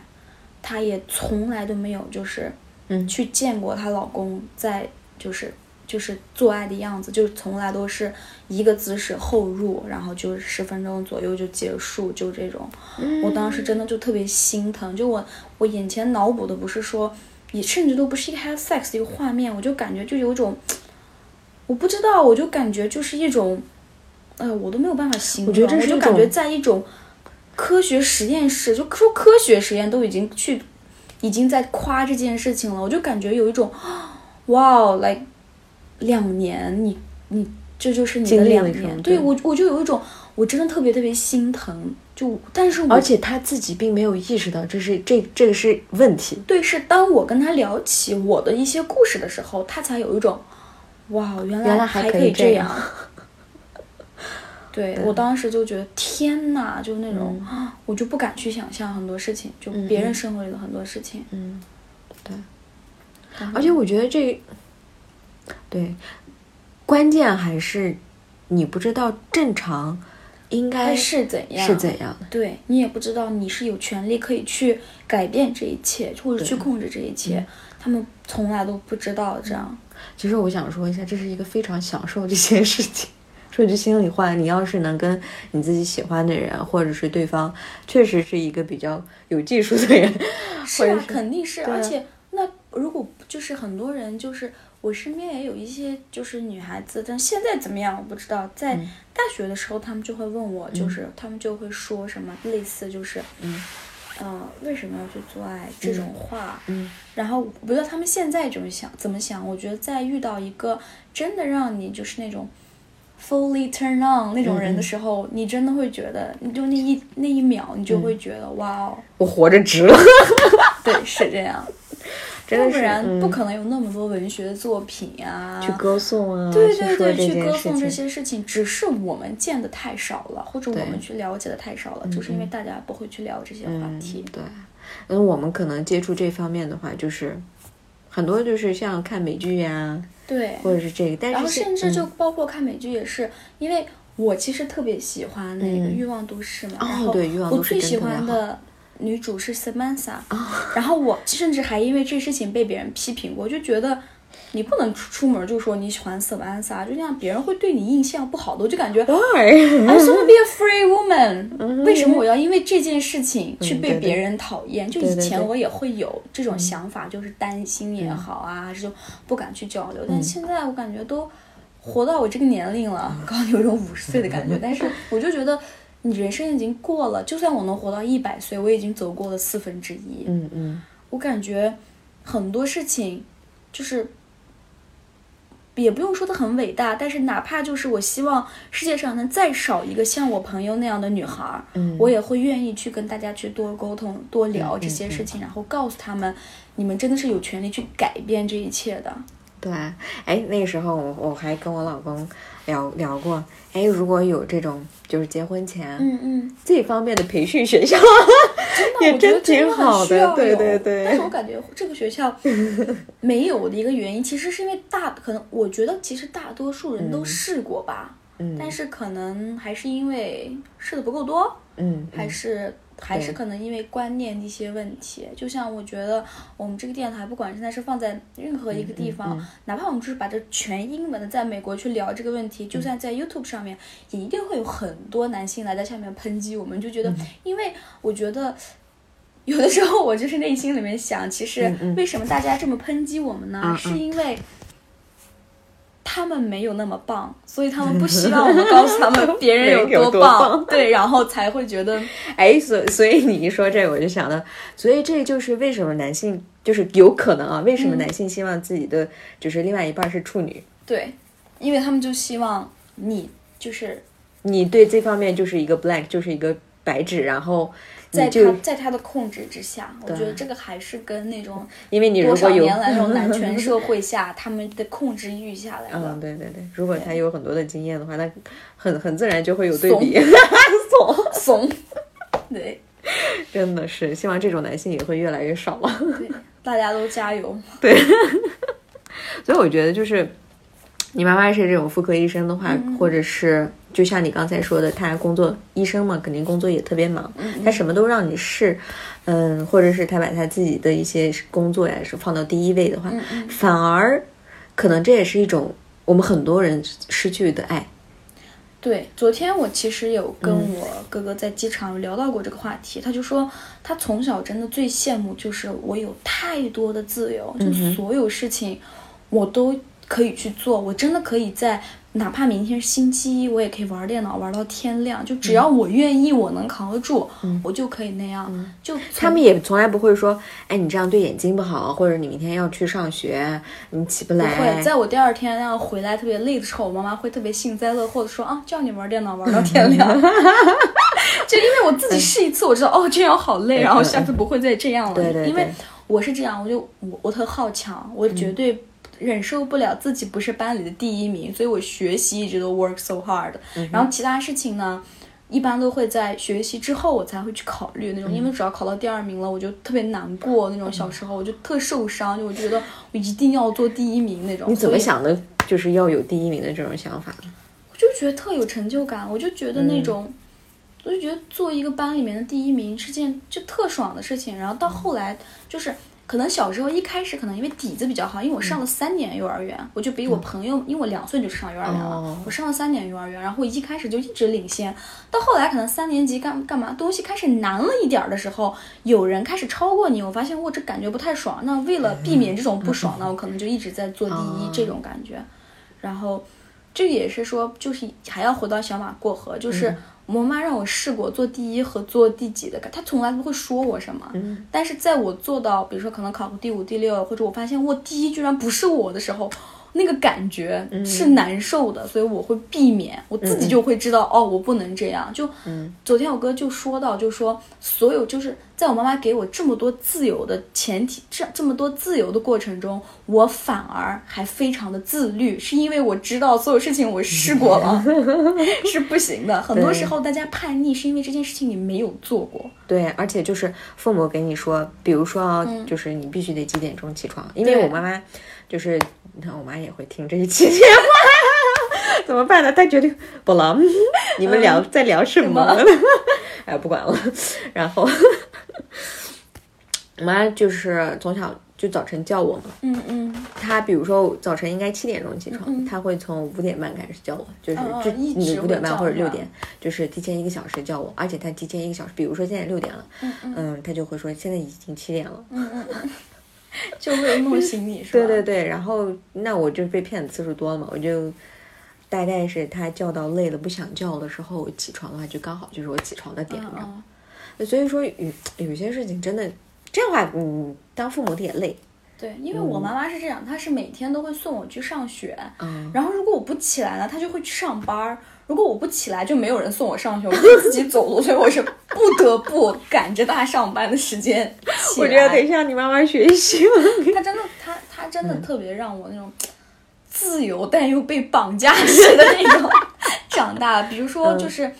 [0.61, 2.49] 她也从来都没有就是
[2.87, 3.05] 嗯。
[3.05, 4.87] 去见过她老公在
[5.19, 5.53] 就是
[5.85, 8.13] 就是做爱的样子，就是从来都是
[8.47, 12.69] 一个姿势后入，然后就十分钟左右就结束，就这种。
[13.21, 15.25] 我当时真的就特别心疼，就我
[15.57, 17.13] 我眼前脑补的不是说，
[17.51, 20.55] 也甚至都不是一个 have sex 的一个画面，我就感觉就有一种，
[21.67, 23.61] 我不知道，我就感觉就是一种，
[24.37, 26.83] 呃，我都没有办法形容，我觉得这是一就感觉种在一种
[27.55, 30.61] 科学实验室，就说科学实验都已经去，
[31.21, 33.71] 已经在夸这件事情了，我就感觉有一种，
[34.47, 35.21] 哇哦，like
[35.99, 36.97] 两年，你
[37.29, 40.01] 你这就是你的两年，对对我我就有一种，
[40.35, 46.41] 我真的特别特别心疼，就但是我而且他自己并没有意识到这是这这个是问题。
[46.47, 50.41] 对，是当我跟他聊起我的一些故事的时候，他才有一种，
[51.09, 52.69] 哇，原原来还还可以这样。
[54.73, 61.23] 对我当时就觉得天呐，就那种，嗯 我就不敢去想象很多事情，就别人生活里的很多事情。
[61.29, 61.61] 嗯，
[62.23, 62.35] 对。
[63.53, 64.41] 而且我觉得这，
[65.69, 65.93] 对，
[66.85, 67.95] 关键还是
[68.49, 69.97] 你不知道正常
[70.49, 71.65] 应该该是怎样？
[71.67, 72.25] 是怎样的。
[72.29, 77.37] 对你也不知道你是有权利可以去改变这一切，或者去控制这一切。
[77.37, 77.45] 嗯
[77.83, 79.77] 他们从来都不知道这样。
[80.15, 83.09] 其实我想说一下，这是一个非常享受这些事情。
[83.53, 87.53] 说句心里话，你要是能跟你自己喜欢的人，或者是对方
[87.85, 90.11] 确实是一个比较有技术的人，
[90.65, 94.51] 是啊，是肯定是，而且那如果就是很多人，就是
[94.81, 98.49] 我身边也有一些就是女孩子，但现在怎么样我不知道。
[98.55, 103.63] 在嗯大学的时候，他们就会问我，就是他们就会说什么类似就是，嗯
[104.19, 109.47] 呃，为什么要去做爱这种话，嗯然后我不知道他们现在怎么想，怎么想。
[109.47, 110.79] 我觉得在遇到一个
[111.13, 112.49] 真的让你就是那种
[113.27, 119.97] fully turn on 那种人的嗯时候，你真的会觉得，你就那一那一秒，你就会觉得、哇哦，我活着值了，
[120.83, 121.65] 对，是这样。
[122.45, 127.53] 真的要不然不嗯可能有那么多文学作品啊，去歌颂啊，对对对，去去歌。
[127.57, 134.43] 颂这些事情，只是我们见的太少了，或者我们去了解的太少了，就是因为大家不会去聊这些话嗯题。，对，
[135.07, 137.39] 嗯，我们可能接触这方面的话，就是
[138.15, 143.85] 很多就是像看美剧呀、对，或者是这个，但然后是甚至就嗯包括看美剧也是，因为
[144.15, 145.97] 我其实特别喜欢那个《嗯。
[145.97, 148.59] 欲望都市》嘛，哦然后对欲望都市我最喜欢的
[148.99, 150.13] 女主是 Samantha，、
[150.75, 153.97] 然后我甚至还因为这事情被别人批评过，就觉得。
[154.53, 161.83] 你不能出出门就说你喜欢 Samantha，就这样别人会对你印象不好的，我就感觉 just wanna be a free woman。
[161.83, 164.89] 为什么我要因为这件事情去被别人讨厌？
[164.89, 168.91] 就以前我也会有这种想法，就是担心也好啊，就
[169.27, 170.05] 不敢去交流。
[170.07, 171.29] 但嗯现在我感觉都
[171.81, 174.57] 活到我这个年龄了，刚刚有一种五十岁的感觉。
[174.61, 175.59] 但是我就觉得
[176.03, 180.25] 你人生已经过了，就算我能活到一百岁，我已经走过了四分之一。
[180.27, 181.73] 嗯嗯我感觉
[182.23, 183.23] 很多事情
[183.71, 184.07] 就是
[185.75, 191.61] 也不用说的很伟大，但是哪怕就是我希望世界上能再少一个像我朋友那样的女孩
[191.97, 196.35] 我也会愿意去跟大家去多沟通、多聊这些事情，然后告诉他们，
[196.75, 199.11] 你们真的是有权利去改变这一切的。
[199.63, 199.71] 对，
[200.25, 202.27] 哎，那个时候我我还跟我老公
[202.65, 203.41] 聊聊过，
[203.71, 207.97] 哎，如果有这种就是结婚前、嗯嗯， 这方面的培训学校，
[208.77, 211.05] 真的， 也真挺好的对对对。
[211.05, 212.35] 但是我感觉这个学校
[213.21, 225.27] 没有的一个原因，其实是因为大可能我觉得其实大多数人都试过吧，嗯但是可能还是因为试的不够多，嗯，还是还是可能因为观念的一些问题。
[225.35, 226.23] 就像我觉得
[226.57, 233.77] 我们这个电台，不管现在是放在任何一个地方，嗯哪怕我们就是把这全英文的在美国去聊这个问题，就算在 YouTube 上面，
[234.11, 238.55] 也一定会有很多男性来在下面抨击我们，就觉得，嗯因为我觉得。
[239.45, 243.61] 有的时候我就是内心里面想，其实为什么大家这么抨击我们呢？
[243.61, 244.39] 嗯嗯是因为
[246.03, 252.01] 他们没有那么棒， 所以他们不希望我们告诉他们别人有有多棒，棒对，然后才会觉得
[252.35, 254.41] 哎，所所以你一说这，我就想到，
[254.75, 259.07] 所以这就是为什么男性就是有可能啊，为什么嗯男性希望自己的
[259.39, 260.63] 就是另外一半是处女？
[260.85, 261.13] 对，
[261.59, 264.03] 因为他们就希望你就是
[264.41, 267.71] 你对这方面就是一个 blank，就是一个白纸，然后
[268.13, 275.97] 在他在他的控制之下，我觉得这个还是跟那种因为你如多少果有年来那种男 权社会下他们的控制欲下来的。
[275.97, 278.31] 嗯，对对对，如果他有很多的经验的话，那
[278.77, 280.17] 很很自然就会有对比。
[280.89, 281.69] 怂，怂，
[282.49, 282.79] 对
[283.51, 285.99] 真的是希望这种男性也会越来越少了。
[286.19, 286.29] 对，
[286.61, 287.57] 大家都加油。
[287.81, 287.99] 对
[289.43, 290.29] 所以我觉得就是，
[291.13, 297.31] 你妈妈是这种妇科医生的话，或者是就像你刚才说的，他工作医生嘛，肯定工作也特别忙，
[297.63, 298.77] 他什么都让你试，
[299.25, 303.11] 嗯，或者是他把他自己的一些工作呀是放到第一位的话，
[303.47, 304.21] 反而
[304.75, 305.73] 可能这也是一种
[306.05, 307.87] 我们很多人失去的爱。
[308.81, 310.75] 对，昨天我其实有跟嗯。
[310.75, 313.49] 我哥哥在机场聊到过这个话题，他就说
[313.81, 318.77] 他从小真的最羡慕就是我有太多的自由，嗯就所有事情
[319.29, 319.73] 我都
[320.09, 321.81] 可以去做，我真的可以在
[322.15, 327.27] 哪怕明天是星期一，我也可以玩电脑玩到天亮，就只要我愿意，我能扛得住，
[327.63, 328.49] 我就可以那样。
[328.83, 333.59] 就嗯他们也从来不会说，哎，你这样对眼睛不好，或者你明天要去上学，
[333.89, 334.61] 你起不来不。
[334.61, 340.07] 会，在我第二天要回来特别累的时候，我妈妈会特别幸灾乐祸的说啊，叫你玩电脑玩到 天亮。
[341.47, 345.15] 就因为我自己试一次，我知道哦这样好累，然后下次不会再这样了。
[345.15, 345.67] 对对对因为
[346.07, 348.83] 我是这样，我就我我特好强，我绝对
[349.23, 353.53] 忍受不了自己不是班里的第一名，所以我学习一直都 work so hard。
[353.91, 355.01] 然后其他事情呢？
[355.49, 360.91] 一般都会在学习之后我才会去考虑那种，因为只要考到第二名了，我就特别难过那种。
[360.91, 364.71] 小时候我就特受伤，就我觉得我一定要做第一名那种。
[364.71, 365.39] 你怎么想的？
[365.67, 367.31] 就是要有第一名的这种想法？
[367.91, 370.33] 我就觉得特有成就感，我就觉得那种，
[371.03, 374.57] 我就觉得做一个班里面的第一名是件就特爽的事情。
[374.57, 375.37] 然后到后来
[375.69, 375.93] 就是。
[376.25, 382.37] 可能小时候一开始可能因为底子比较好，因为我上了三年幼儿园，我就比我朋友，因为我两岁就上幼儿园了，哦。
[382.45, 384.95] 我上了三年幼儿园，然后一开始就一直领先，
[385.29, 394.71] 到后来可能三年级干干嘛东西开始难了一点儿的时候，有人开始超过你，我发现我这感觉不太爽，那为了避免这种不爽呢，我可能就一直在做第一、哦。
[394.73, 395.43] 这种感觉，
[395.99, 396.43] 然后
[396.93, 399.93] 这个也是说，就是还要回到小马过河，就是
[400.25, 404.29] 我妈让我试过做第一和做第几的，她从来不会说我什么。
[404.33, 409.49] 嗯但是在我做到，比如说可能考个第五、第六，或者我发现我第一居然不是我的时候，
[409.93, 415.31] 那个感觉是难受的，所以我会避免，我自己就会知道，哦，我不能这样。
[415.33, 415.47] 就
[416.03, 428.03] 昨天我哥就说到，就说所有就是在我妈妈给我这么多自由的前提，这这么多自由的过程中，我反而还非常的自律，是因为我知道所有事情我试过了
[428.85, 429.61] 是不行的。
[429.61, 432.69] 很多时候大家叛逆是因为这件事情你没有做过。
[432.87, 438.21] 对，而且就是父母给你说，比如说啊，就是你必须得几点钟起床，因为我妈妈
[438.67, 438.99] 就是，
[439.33, 442.71] 你看我妈也会听这一期节目， 怎么办呢？
[442.71, 443.77] 她决定不了，
[444.39, 445.65] 你们聊、在聊什么？
[445.65, 445.77] 么
[446.65, 447.17] 哎，不管了。
[447.73, 448.07] 然后
[450.19, 459.49] 我妈就是从小就早晨叫我嘛，嗯嗯，她比如说早晨应该七点钟起床，她会从五点半开始叫我，就是就嗯嗯一直你五点半或者六点，
[459.81, 463.05] 就是提前一个小时叫我，而且她提前一个小时，比如说现在六点了，
[463.43, 465.43] 嗯，她就会说现在已经七点了，
[466.99, 468.27] 就为了弄醒你是吧？
[468.27, 471.31] 对对对，然后那我就被骗的次数多了嘛，我就
[472.09, 477.03] 大概是他叫到累了不想叫的时候，我起床的话就刚好就是我起床的点，你知道吗
[477.57, 478.13] 嗯，所以说有
[478.57, 479.49] 有些事情真的
[479.91, 481.77] 这样的话，嗯，当父母的也累，
[482.17, 488.17] 对，因为我妈妈是这样，她是每天都会送我去上学，嗯然后如果我不起来了，她就会去上班儿。
[488.47, 494.55] 如果我不起来，就没有人送我上学， 我就自己走路，所以我是不得不赶着他上班的时间。
[494.97, 496.71] 我觉得得向你妈妈学习了。
[497.13, 499.31] 她真的，他他真的特别让我那种
[500.09, 502.69] 自由但又被绑架式的那种
[503.29, 503.81] 长大。
[503.83, 504.71] 比如说，就是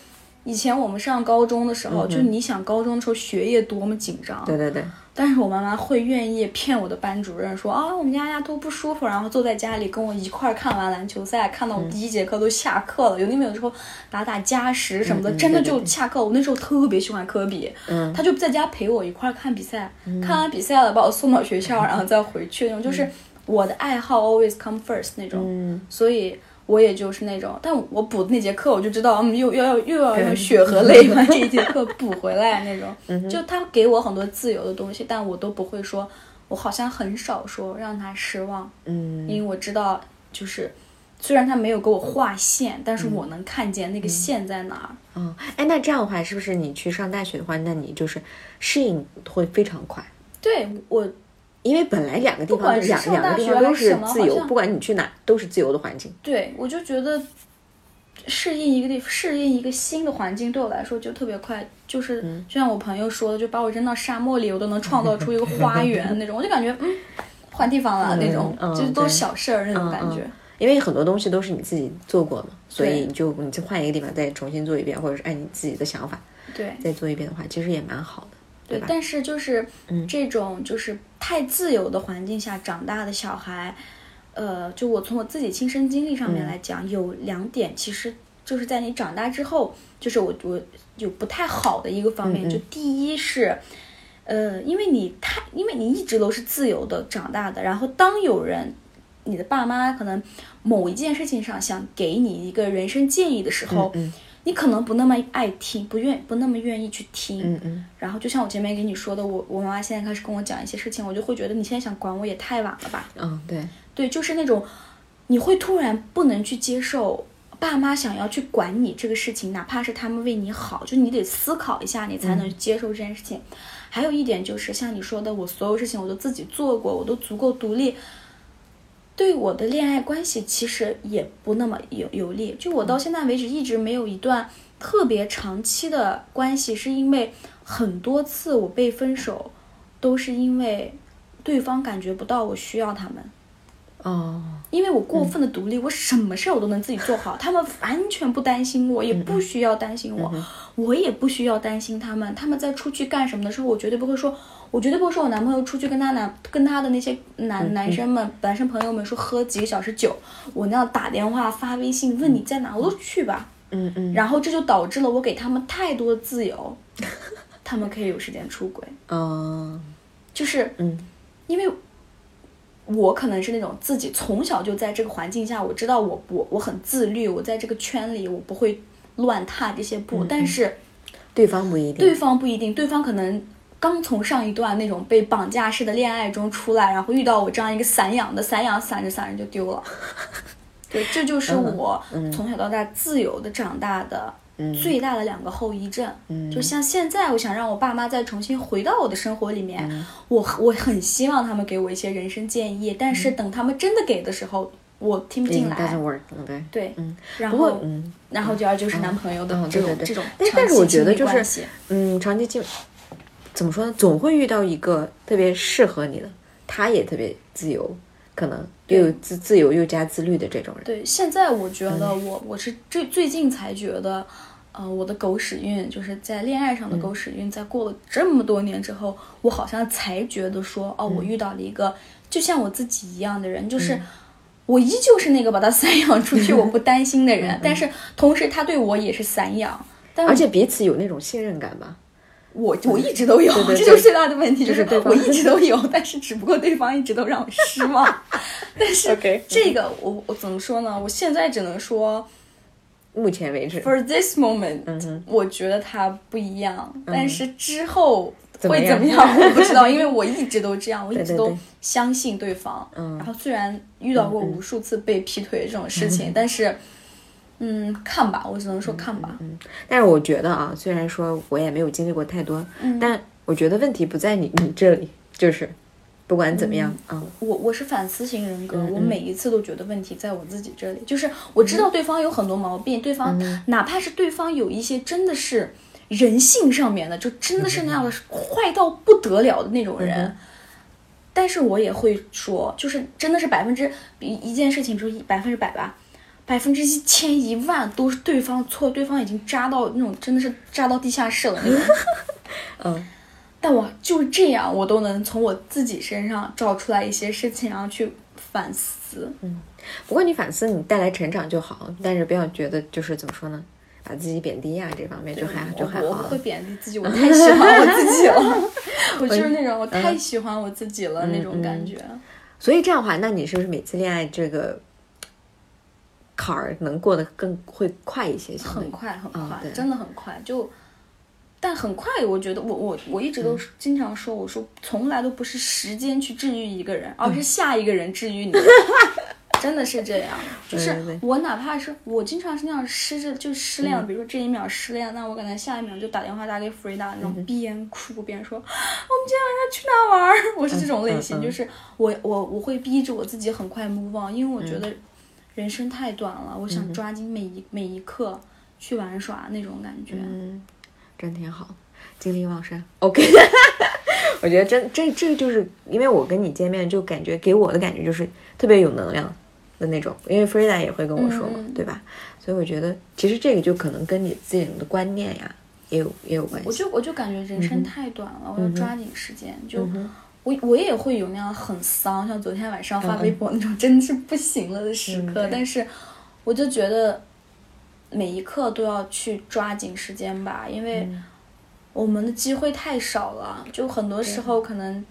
[0.43, 4.83] 以前我们上高中的时候，就你想高中的时候学业多么紧张，对对对，
[5.15, 13.71] 但是我妈妈会愿意骗我的班主任说啊，我们家丫头不舒服，然后坐在家里跟我一块儿看完篮球赛，看到我第一节课都下课了，有那边有时候
[14.09, 16.23] 打打加时什么的，真的就下课。
[16.23, 18.11] 我那时候特别喜欢科比，嗯。
[18.11, 19.91] 他就在家陪我一块儿看比赛，
[20.21, 23.07] 看完比赛了把我送到学校，然后再回去那种，就是
[23.45, 25.81] 我的爱好 always come first 那种，嗯。
[25.89, 26.39] 所以。
[26.65, 32.95] 我也就是那种，但我补的那节课，我就知道，嗯，又又要又要 用血和泪把这一节课补回来那种。
[33.29, 36.09] 就他给我很多自由的东西，但我都不会说，
[36.47, 39.99] 我好像很少说让他失望，嗯因为我知道，
[40.31, 40.71] 就是
[41.19, 44.89] 虽然他没有给我画线，但是我能看见那个线在哪儿。
[45.15, 48.21] 嗯，哎，那这样的话，是不是你去上大学的话，那你就是
[48.59, 50.03] 适应会非常快？
[50.41, 51.07] 对我，
[51.63, 56.13] 因为本来两个地方两两个地方都是是自由，不管你去哪都是自由的环境。
[56.21, 57.21] 对我就觉得
[58.27, 62.45] 适应一个地适应一个新的环境对我来说就特别快，就是嗯。
[62.47, 66.95] 就像我朋友说的，就把我扔到沙漠里，我都能创造出一个花园那种，我就感觉 嗯
[67.51, 70.21] 换地方了那种，嗯就是都是小事儿那种感觉。
[70.21, 76.17] 嗯因为很多东西都是你自己做过嘛，所以你就你就换一个地方再重新做一遍，或者是按你自己的想法
[76.55, 76.71] 对。
[76.81, 78.32] 再做一遍的话，其实也蛮好的，
[78.67, 78.85] 对吧？
[78.89, 83.75] 但是就是嗯这种就是太自由的环境下长大的小孩，
[84.33, 88.13] 呃，就我从我自己亲身经历上面来讲，有两点，其实
[88.45, 90.61] 就是在你长大之后，就是我我
[90.97, 93.57] 有不太好的一个方面，嗯嗯就第一是。
[94.25, 98.73] 呃，因为你太，因为你一直都是自由的长大的，然后当有人，
[99.25, 100.23] 你的爸妈可能
[100.61, 104.13] 某一件事情上想给你一个人生建议的时候，嗯
[104.45, 113.09] 你可能不那么爱听，不愿不那么愿意去听，嗯嗯然后就像我前面给你说的，我我妈妈现在开始跟我讲一些事情，我就会觉得你现在想管我也太晚了吧？
[113.15, 113.65] 嗯，对，
[113.95, 114.65] 对，就是那种
[115.27, 117.25] 你会突然不能去接受
[117.57, 123.39] 爸妈想要去管你这个事情，哪怕是他们为你好，就你得思考一下，你才能接受这件事情。
[123.89, 127.95] 还有一点就是像你说的，我所有事情我都自己做过，我都足够独立。
[129.15, 134.49] 对我的恋爱关系其实也不那么有有利，就我到现在为止一直没有一段
[134.79, 137.31] 特别长期的关系，是因为
[137.63, 139.51] 很多次我被分手，
[140.01, 140.93] 都是因为
[141.43, 143.23] 对方感觉不到我需要他们。
[144.03, 150.29] 哦，因为我过分的独立，我什么事儿我都能自己做好，他们完全不担心我，也不需要担心我，
[150.75, 152.35] 我也不需要担心他们。
[152.35, 154.37] 他们在出去干什么的时候，我绝对不会说，
[154.71, 160.13] 我绝对不会说我男朋友出去跟他男跟他的那些男、男生们、男生朋友们说喝几个小时酒，
[160.53, 163.47] 我那样打电话发微信问你在哪，我都去吧。
[163.71, 166.77] 嗯嗯，然后这就导致了我给他们太多的自由，
[167.63, 169.81] 他们可以有时间出轨，嗯
[170.33, 170.99] 就是嗯。
[171.45, 171.69] 因为
[172.85, 178.81] 我可能是那种自己从小就在这个环境下，我知道我我我很自律，我在这个圈里我不会
[179.17, 180.77] 乱踏这些步，但是
[181.33, 183.45] 对方不一定，对方不一定，对方可能。
[183.79, 189.83] 刚从上一段那种被绑架式的恋爱中出来，然后遇到我这样一个散养的，散养散着散着就丢了。
[190.89, 194.33] 对，这就是我从小到大自由的长大的
[194.81, 196.09] 最大的两个后遗症。
[196.27, 205.75] 嗯就像现在，我想让我爸妈再重新回到我的生活里面，我我很希望他们给我一些人生建议，但是等他们真的给的时候，我听不进来。
[205.75, 206.63] doesn't work，对。
[206.71, 212.63] 对，嗯，然后，嗯然后第二就是男朋友的这种这种但是我觉得就是嗯，长期经
[213.53, 213.93] 怎么说呢？
[213.97, 216.29] 总会遇到一个特别适合你的，
[216.65, 217.95] 他也特别自由，
[218.33, 220.83] 可能又有自自由又加自律的这种人。
[220.83, 224.25] 对，现在我觉得嗯我、我是最最近才觉得，
[224.71, 231.93] 呃，我的狗屎运就是在恋爱嗯上的狗屎运，在过了这么多年之后，我好像才觉得说，哦，嗯我遇到了一个
[232.29, 233.99] 就像我自己一样的人，就是。
[234.65, 239.85] 我依旧是那个把他 散养出去，我不担心的人，但是同时他对我也是散养，
[240.15, 241.97] 但嗯而且彼此有那种信任感吧。
[242.53, 248.07] 我我一直都有，对对这就是最大的问题，就是我一直都有，但是只不过对方一直都让我失望。
[248.77, 250.99] 但是这个我我怎么说呢？
[251.01, 252.27] 我现在只能说
[253.13, 262.89] 目前为止，，for this moment，、嗯我觉得他不一样，但是之后会怎么样我不知道，因为我一直都这样， 我一直都相信对方。
[262.95, 266.75] 嗯然后虽然遇到过无数次被劈腿这种事情，但是。
[267.65, 269.37] 嗯，看吧，我只能说看吧。
[269.39, 269.57] 嗯
[269.87, 272.99] 但是我觉得啊，虽然说我也没有经历过太多，嗯。
[272.99, 275.07] 但我觉得问题不在你你这里，
[275.37, 275.69] 就是
[276.27, 277.25] 不管怎么样，嗯。
[277.39, 285.73] 我我是反思型人格，我每一次都觉得问题在我自己这里，就是我知道对方有很多毛病，对方哪怕是对方有一些真的是
[286.09, 290.35] 人性上面的，就真的是那样的坏到不得了的那种人，
[291.33, 293.89] 但是我也会说，就是真的是百分之
[294.19, 295.95] 一一件事情，就一百分之百吧。
[296.45, 301.95] 百分之一千一万都是对方错，对方已经扎到那种真的是扎到地下室了那种。
[302.85, 303.07] 嗯，
[303.61, 308.11] 但我就是这样，我都能从我自己身上找出来一些事情，然后去
[308.51, 309.31] 反思。
[309.41, 309.61] 嗯
[310.07, 313.61] 不过你反思你带来成长就好，但是不要觉得就是怎么说呢，
[314.01, 316.37] 把自己贬低呀、这方面就还就还好我不会。
[316.37, 318.69] 贬低自己，我太喜欢我自己了。
[319.19, 321.97] 我就是那种我太喜欢我自己了那种感觉。
[322.59, 324.79] 所以这样的话，那你是不是每次恋爱这个
[326.35, 328.57] 坎儿能过得更会快一些？
[328.57, 330.41] 很快很快，真的很快。
[330.43, 330.69] 就，
[331.59, 338.51] 但很快，我觉得我我我一直都经常说，我说从来都不是时间去治愈一个人，而是嗯下一个人治愈你。
[339.61, 348.67] 真的是这样，就是我哪怕是我经常是那样失着就失恋了，嗯比如说这一秒失恋，那我可能下一秒就打电话打给 Frida 那嗯种边哭边说，我们
[349.25, 350.35] 今天晚上去哪玩儿？
[350.57, 351.65] 我是这种类型，就是
[351.95, 354.93] 我我我会逼着我自己很快 move on，因为我觉嗯得
[355.55, 358.39] 人生太短了，我想抓紧每一每一刻
[358.79, 360.15] 去玩耍那种感觉。
[360.17, 360.61] 嗯，
[361.17, 361.67] 真挺好，
[362.19, 362.81] 精力旺盛。
[362.99, 363.23] OK，
[364.41, 368.27] 我觉得真这这就是因为我跟你见面，就感觉给我的感觉就是
[368.57, 369.33] 特别有能量
[369.79, 372.01] 的那种，因为 Frida 也会跟我说嘛，嗯嗯对吧？
[372.39, 375.55] 所以我觉得其实这个就可能跟你自己的观念呀
[375.89, 376.67] 也有也有关系。
[376.67, 379.55] 我就我就感觉人生太短了，我要抓紧时间。
[379.67, 379.87] 就
[380.43, 385.85] 我我也会有那样很丧，像昨天晚上发微博那种真的是不行了的时刻，嗯但是
[386.43, 387.21] 我就觉得
[388.11, 391.23] 每一刻都要去抓紧时间吧，因为嗯
[391.93, 395.05] 我们的机会太少了，就很多时候可能。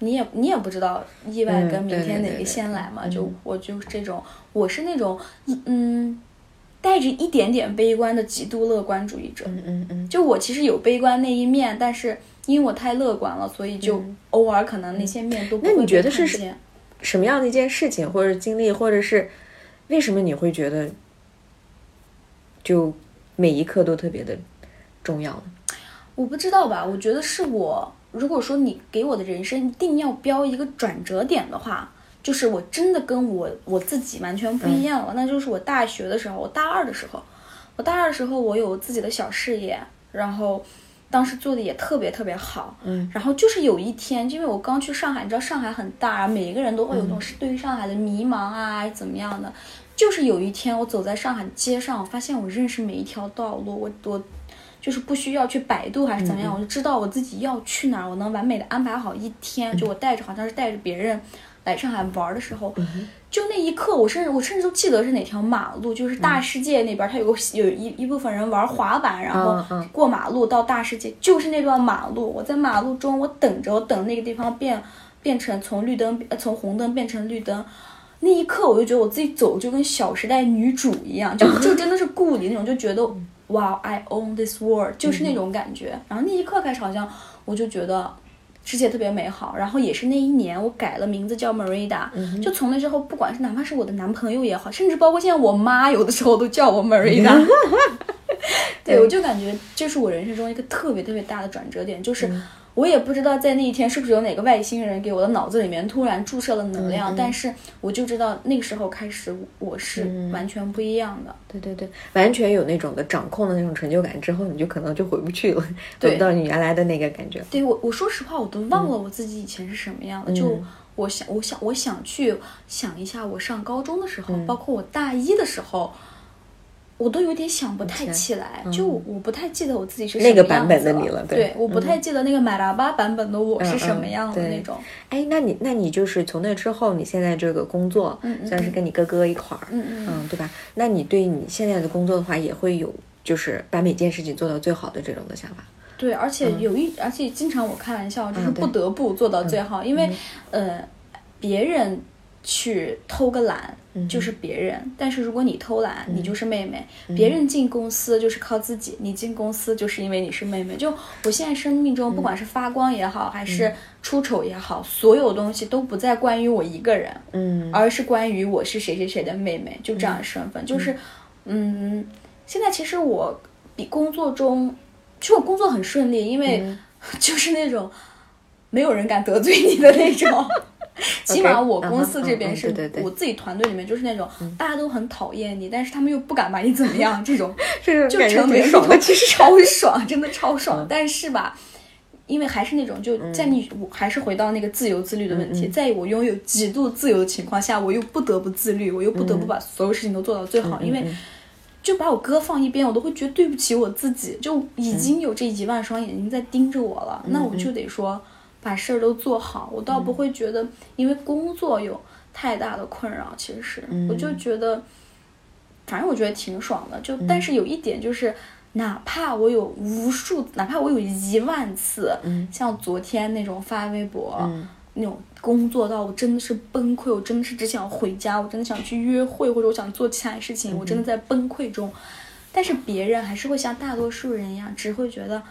[0.00, 3.02] 你也你也不知道意外嗯跟明天哪个先来嘛？
[3.04, 4.22] 嗯就我就是这种，
[4.52, 5.18] 我是那种
[5.64, 6.20] 嗯，
[6.82, 9.44] 带着一点点悲观的极度乐观主义者。
[9.46, 16.26] 嗯嗯嗯，就我其实有悲观那一面，但是因为我太乐观了，所以就偶尔可能那些面都不嗯那你觉得是
[17.00, 19.30] 什么样的一件事情或者经历，或者是
[19.88, 20.90] 为什么你会觉得
[22.62, 22.92] 就
[23.36, 24.36] 每一刻都特别的
[25.02, 25.42] 重要呢？
[26.14, 26.84] 我不知道吧？
[26.84, 31.90] 我觉得是我，如果说你给我的人生一定要标一个转折点的话，
[32.22, 35.12] 就是我真的跟我我自己完全不一样了。
[35.14, 37.22] 那就是我大学的时候，我大二的时候，
[37.76, 39.78] 我大二的时候我有自己的小事业，
[40.12, 40.64] 然后
[41.14, 42.76] 当时做的也特别特别好。
[42.82, 49.52] 嗯，然后就是有一天，因为我刚去上海，你知道上海很大，每一个人都会有那种对于上海的迷茫啊，怎么样的。
[49.94, 54.20] 就是有一天，我走在上海街上，我发现我认识每一条道路，我我
[54.80, 59.76] 就是不需要去百度还是怎么样，我就知道我自己要去哪儿，我能完美的安排好一天。
[59.78, 61.20] 就我带着好像是带着别人
[61.64, 62.74] 来上海玩的时候，
[63.30, 72.32] 就那一刻，我甚至我甚至都记得是哪条马路，就是大世界那边，它有个有一一部分人玩滑板，然后过马路到大世界，就是那段马路。
[72.32, 74.80] 我在马路中，我等着，我等那个地方变
[75.22, 77.64] 变成从绿灯呃从红灯变成绿灯。
[78.20, 83.06] 那一刻，我就觉得我自己走就跟《小时代》女主一样，就 就真的是顾里那种，就觉得
[83.48, 85.98] 哇，I own this world，就是那种感觉。
[86.08, 87.06] 然后那一刻开始，好像
[87.44, 88.10] 我就觉得
[88.64, 89.54] 世界特别美好。
[89.56, 92.08] 然后也是那一年，我改了名字叫 Marida，、
[92.42, 97.46] 就从那之后，不管是哪怕是我的男朋友也好，甚至包括现在我妈有的时候都叫我 Marida。
[98.82, 102.30] 对，我就感觉这是我人生中一个特别特别大的转折点，就是
[102.74, 111.34] 我也不知道在那一天是不是有哪个外星人给我的脑子里面突然注射了能量，但是我就知道那个时候开始我是完全不一样的。
[111.46, 115.64] 对对对，完全有那种的掌控的那种成就感之后，你就可能就回不去了，
[116.00, 117.40] 回不到你原来的那个感觉。
[117.50, 120.32] 对我，我说实话，我都忘了我自己以前是什么样的。
[120.32, 120.66] 就嗯
[120.96, 122.32] 我想，我想，我想去
[122.68, 125.92] 想一下，我上高中的时候，嗯包括我大一的时候，
[126.96, 128.64] 我都有点想不太起来。
[128.72, 134.76] 就我不太记得我自己是嗯那个什么样版本子的你了对对，我不太记得那个马拉巴版本的我是什么样的那种。
[135.08, 140.48] 哎，那你那你就是从那之后，你现在这个工作，嗯嗯虽然是跟你哥哥一块儿，嗯嗯嗯，对吧？
[140.74, 145.64] 那你对你现在的工作的话，也会有就是把每件事情做到最好的这种的想法。
[145.96, 150.10] 对，而且有一，而且经常我开玩笑，就是不得不做到最好，因为
[150.50, 150.80] 呃，
[151.38, 152.00] 别人
[152.44, 153.74] 去偷个懒
[154.08, 156.86] 就是别人，但是如果你偷懒，你就是妹妹。
[157.16, 160.76] 别人进公司就是靠自己，你进公司就是因为你是妹妹。
[160.76, 160.92] 就
[161.24, 163.72] 我现在生命中，不管是发光也好，还是
[164.02, 170.66] 出丑也好，所有东西都不再关于我一个人，嗯而是关于我是谁谁谁的妹妹，就这样的身份。
[170.66, 170.94] 就是，
[171.46, 172.06] 嗯，
[172.46, 173.40] 现在其实我
[173.74, 174.74] 比工作中，
[175.18, 176.62] 其实我工作很顺利，因为
[177.18, 177.90] 就是那种
[178.68, 180.46] 没有人敢得罪你的那种。
[181.24, 182.72] 起码我公司这边是
[183.02, 187.54] 我自己团队里面就是那种大家都很讨厌你，但是他们又不敢把你怎么样，这种
[188.08, 190.86] 就成为挺爽的，其实超爽，真的超爽。
[190.88, 191.58] 但是吧，
[192.26, 201.04] 因为还是那种就在你，我还是回到那个自由自律的问题，在我拥有极度自由的情况下，我又不得不自律，我又不得不把所有事情都做到最好，因为。
[201.82, 208.18] 就把我哥放一边，我都会觉得对不起我自己，就已经有这一万双眼睛在盯着我了，那我就得说
[208.64, 209.70] 把事儿都做好。
[209.72, 212.00] 我倒不会觉得因为工作有
[212.32, 214.82] 太大的困扰，其实、我就觉得，
[215.86, 216.98] 反正我觉得挺爽的。
[217.00, 218.34] 就、但是有一点就是，
[218.72, 222.10] 哪怕我有无数，哪怕我有一万次，
[222.50, 224.50] 像昨天那种发微博。
[224.96, 231.92] 那种工作到我真的是崩溃，我真的是只想回家，我真的想去约会，或者我想做其他事情，我真的在崩溃中。
[232.52, 235.42] 但是别人还是会像大多数人一样，只会觉得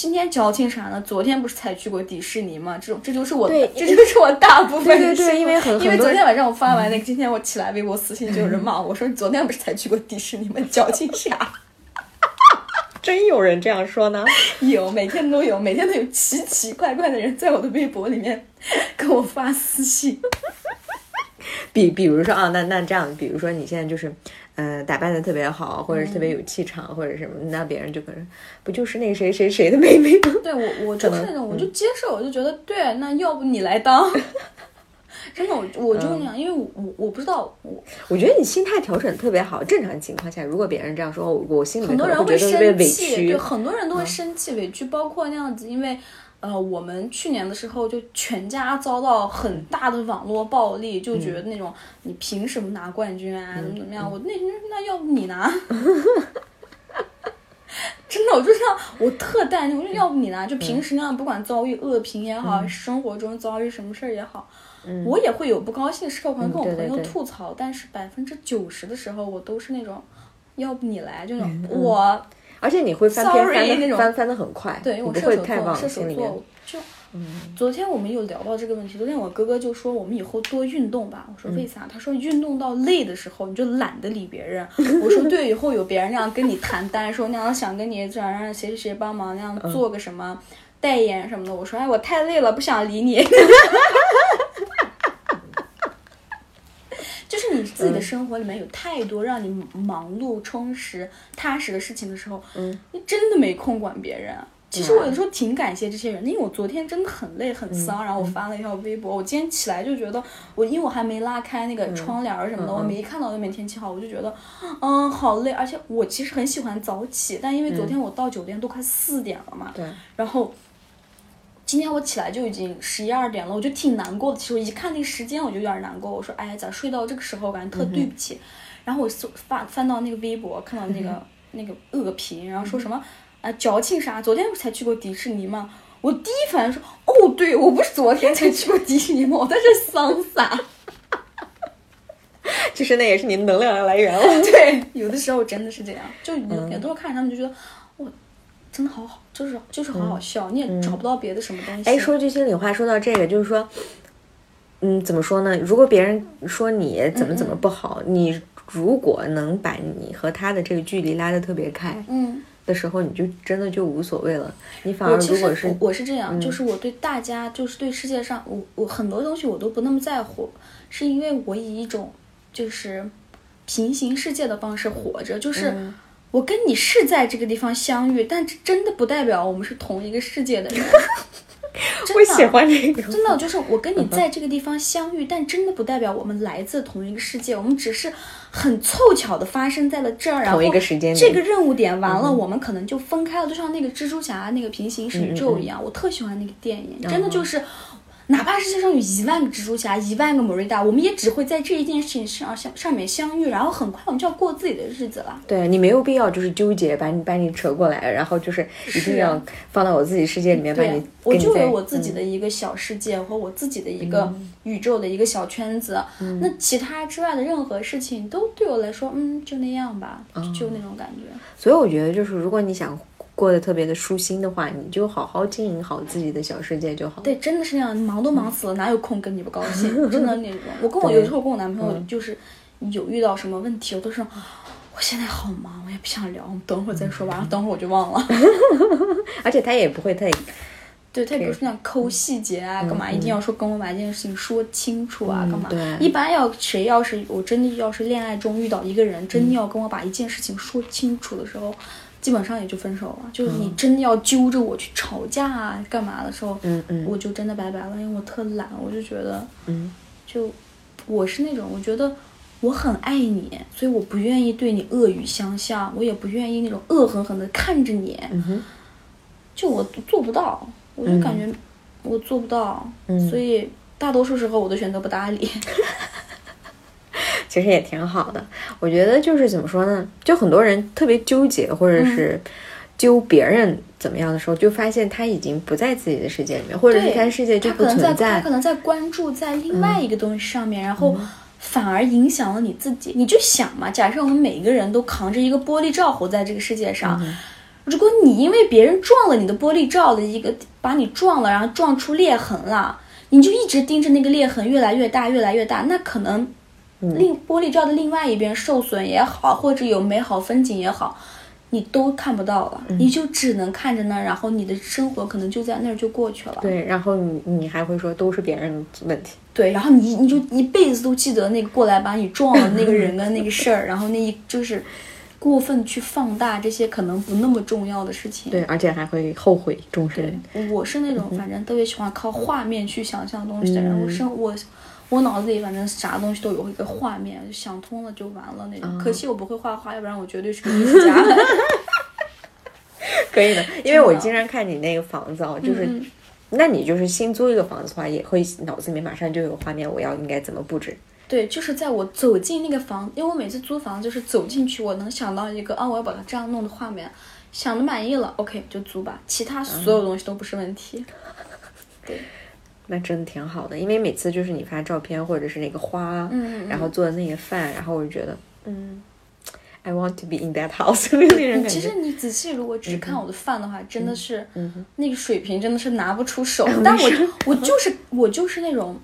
[0.00, 1.02] 今天矫情啥呢？
[1.04, 2.78] 昨天不是才去过迪士尼吗？
[2.80, 10.64] 这种这就是我，这就是我大部分对对对因为很因为昨天晚上我发完那个，今天我起来微博私信就有人骂我 说你昨天不是才去过迪士尼吗？
[10.70, 11.36] 矫情啥？
[13.02, 14.24] 真有人这样说呢。
[14.60, 18.46] 有，每天都有，每天都有奇奇怪怪的人在我的微博里面
[18.96, 20.20] 跟我发私信。
[21.78, 24.12] 比比如说啊，那那这样，比如说你现在就是，
[24.56, 28.26] 呃，打扮的特别好，或者是特别有气场，或者什么，那别人就可能
[28.64, 30.34] 不就是那个谁谁谁的妹妹吗？
[30.42, 34.10] 对我，我 就是那种，我就接受，我就觉得对，那要不你来当。
[35.34, 39.62] 真的，我我就那样，因为我我我不知道，我我觉得你心态调整特别好。
[39.62, 43.36] 正常情况下，如果别人这样说，我我心里很多人会生气，对，。
[43.36, 45.96] 很多人都会生气、委屈，包括那样子，因为。
[46.40, 54.08] 呃，我们去年的时候就全家遭到很大的网络暴力，就觉得那种、你凭什么拿冠军啊，怎么怎么样？
[54.08, 55.52] 我那那那要不你拿？
[58.08, 58.60] 真的，我就像
[58.98, 60.46] 我特淡定，我说要不你拿？
[60.46, 64.48] 就平时那样，不管遭遇恶评也好，生活中遭遇什么事儿也好，
[65.04, 70.00] 我也会有不高兴的时候，可能跟我朋友对对对吐槽，但是百分之九十的时候，我都是那种，
[70.54, 72.26] 要不你来，就那种我。
[72.60, 76.42] 而且你会翻篇翻那种的翻翻的很快，对，因为我射手座，射手座。
[76.66, 76.78] 就，
[77.56, 78.98] 昨天我们有聊到这个问题。
[78.98, 81.26] 昨天我哥哥就说我们以后多运动吧。
[81.34, 81.88] 我说为啥？
[81.90, 84.66] 他说运动到累的时候你就懒得理别人。
[85.02, 90.38] 我说对，以后有别人那样跟你谈单，说那样想跟你这样让谁谁谁帮忙那样做个什么
[90.80, 91.54] 代言什么的。
[91.54, 93.24] 我说哎，我太累了，不想理你。
[97.28, 104.34] 就是你自己的生活里面有太多让你忙碌、充实、踏实的事情的时候，嗯，你真的没空管别人。
[104.70, 110.22] 其实我有时候挺感谢这些人的，因为我昨天真的很累很丧，然后我发了一条微博，我今天起来就觉得
[110.54, 114.34] 我因为我还没拉开那个窗帘儿什么的，我没看到外面天气好，我就觉得
[114.82, 120.52] 嗯好累，而且我其实很喜欢早起，但因为昨天我到酒店都快四点了嘛，对，然后
[121.68, 124.38] 今天我起来就已经十一二点了，我就挺难过的。
[124.38, 126.10] 其实我一看那个时间，我就有点难过。
[126.10, 128.40] 我说，哎，咋睡到这个时候，感觉特对不起。
[128.86, 133.04] 然后我搜翻翻到那个微博，看到那个、那个恶评，然后说什么
[133.42, 134.22] 啊矫情啥？
[134.22, 135.68] 昨天不是才去过迪士尼吗？
[136.00, 139.36] 我第一反应说，哦，对我不是昨天才去过迪士尼吗？
[139.36, 140.58] 我在这桑撒？
[142.72, 144.22] 其 实那也是你的能量的来源了。
[144.40, 147.54] 对，有的时候真的是这样，就有有的时候看着他们就觉得，
[147.98, 148.10] 哇，
[148.72, 151.88] 真的好好，就是就是很好笑，你也找不到别的什么东西。
[151.88, 153.68] 哎，说句心里话，说到这个，就是说，
[154.80, 155.56] 嗯，怎么说呢？
[155.58, 158.40] 如果别人说你怎么怎么不好，你
[158.72, 162.42] 如果能把你和他的这个距离拉得特别开嗯。
[162.66, 164.52] 的时候，你就真的就无所谓了。
[164.82, 170.50] 你反而如果是嗯我我是这样，就是我对大家，就是对世界上，我我很多东西我都不那么在乎，
[170.90, 172.12] 是因为我以一种
[172.52, 173.08] 就是
[173.64, 175.94] 平行世界的方式活着，就是嗯
[176.30, 180.84] 我跟你是在这个地方相遇，但这真的不代表我们是同一个世界的人。
[182.04, 182.32] 真的。
[182.32, 188.12] 我喜欢这个，真的就是我跟你在这个地方相遇，但真的不代表我们来自同一个世界，我们只是
[188.50, 197.62] 很凑巧的发生在了这儿，然后同一个时间这个任务点完了，我们可能就分开了，就像那个蜘蛛侠那个平行宇宙一样，我特喜欢那个电影，真的就是。
[198.28, 205.40] 哪怕世界上有一万个蜘蛛侠，一万个莫瑞达，我们也只会在这一件事情上上上面相遇，然后很快我们就要过自己的日子了。
[205.46, 209.40] 对你没有必要就是纠结，把你把你扯过来，然后就是一定要
[209.72, 214.30] 放到我自己世界里面，把你对，我就有我自己的一个小世界和我自己的一个
[214.64, 215.98] 宇宙的一个小圈子。
[216.40, 220.22] 那其他之外的任何事情都对我来说，嗯，就那样吧，
[220.58, 221.22] 就那种感觉。
[221.56, 222.98] 所以我觉得，就是如果你想
[223.38, 227.22] 过得特别的舒心的话，你就好好经营好自己的小世界就好。
[227.22, 229.94] 对，真的是那样，忙都忙死了，哪有空跟你不高兴？
[230.10, 230.58] 真的那种。
[230.82, 232.36] 我跟我有时候跟我男朋友就是
[232.90, 234.20] 有遇到什么问题，我都是。
[234.20, 237.34] 我现在好忙，我也不想聊，我们等会儿再说吧。
[237.34, 238.28] 然后等会儿我就忘了。
[239.44, 240.28] 而且他也不会太
[241.12, 245.70] 对他也不是那样抠细节啊，干嘛一定要说跟我把这件事情说清楚啊，干嘛？
[246.00, 251.72] 一般要谁要是我真的要是恋爱中遇到一个人，真的要跟我把一件事情说清楚的时候，
[252.20, 253.30] 基本上也就分手了。
[253.32, 259.92] 就是你真的要揪着我去吵架啊，干嘛的时候，嗯嗯我就真的拜拜了，因为我特懒，我就觉得，嗯，
[260.26, 260.50] 就
[261.06, 262.14] 我是那种我觉得。
[262.60, 268.18] 我很爱你，所以我不愿意对你恶语相向，我也不愿意那种恶狠狠的看着你。
[268.32, 268.60] 嗯，
[269.54, 271.48] 就我做不到，我就感觉
[272.02, 275.48] 我做不到，嗯所以大多数时候我都选择不搭理。
[277.48, 278.44] 其实也挺好的。
[278.80, 282.40] 我觉得就是怎么说呢，就很多人特别纠结，或者是
[282.96, 291.16] 揪别人怎么样的时候，就发现他已经不在自己的世界里面，或者是对他世界就不他可能在他可能在关注在另外一个东西上面，然后
[291.58, 293.12] 反而影响了你自己。
[293.14, 297.20] 你就想嘛，假设我们每一个人都扛着一个玻璃罩活在这个世界上。
[297.84, 303.00] 如果你因为别人撞了你的玻璃罩的一个，把你撞了，然后撞出裂痕了，
[303.30, 306.46] 你就一直盯着那个裂痕越来越大，越来越大，那可能
[307.00, 311.16] 另玻璃罩的另外一边受损也好，或者有美好风景也好，
[311.70, 316.58] 你都看不到了，你就只能看着那儿，然后你的生活可能就在那儿就过去了。
[316.60, 319.36] 对，然后你你还会说都是别人的问题。
[319.54, 324.82] 对，然后你你就一辈子都记得那个过来把你撞了那个人的那个事儿， 然后那一就是
[325.38, 328.50] 过分去放大这些可能不那么重要的事情。
[328.50, 330.40] 对，而且还会后悔终身。
[330.70, 334.54] 我是那种反正特别喜欢靠画面去想象东西的人，我生我
[335.08, 338.98] 我脑子里反正啥东西都有一个画面，想通了就完了那种。
[338.98, 341.24] 可惜我不会画画，要不然我绝对是个艺术家。
[343.32, 346.04] 可以的，因为我经常看你那个房子啊，就是，嗯
[346.50, 350.96] 那你就是新租一个房子的话，也会脑子里面马上就有画面，我要应该怎么布置。
[351.28, 357.10] 对，就是在我走进那个房，因为我每次租房就是走进去，我能想到一个啊，我要把它这样弄的画面，
[357.52, 361.04] 想的满意了，OK 就租吧，其他所有东西都不是问题。
[362.06, 362.22] 对，
[362.88, 369.00] 那真的挺好的，因为每次就是你发照片或者是那个花，嗯嗯然后做的那个饭，然后我就觉得，嗯
[369.82, 371.68] ，I want to be in that house 那种感觉。
[371.68, 376.66] 其实你仔细如果只看我的饭的话，真的是、嗯那个水平真的是拿不出手。
[376.82, 377.10] 但我
[377.46, 378.98] 我就是我就是那种，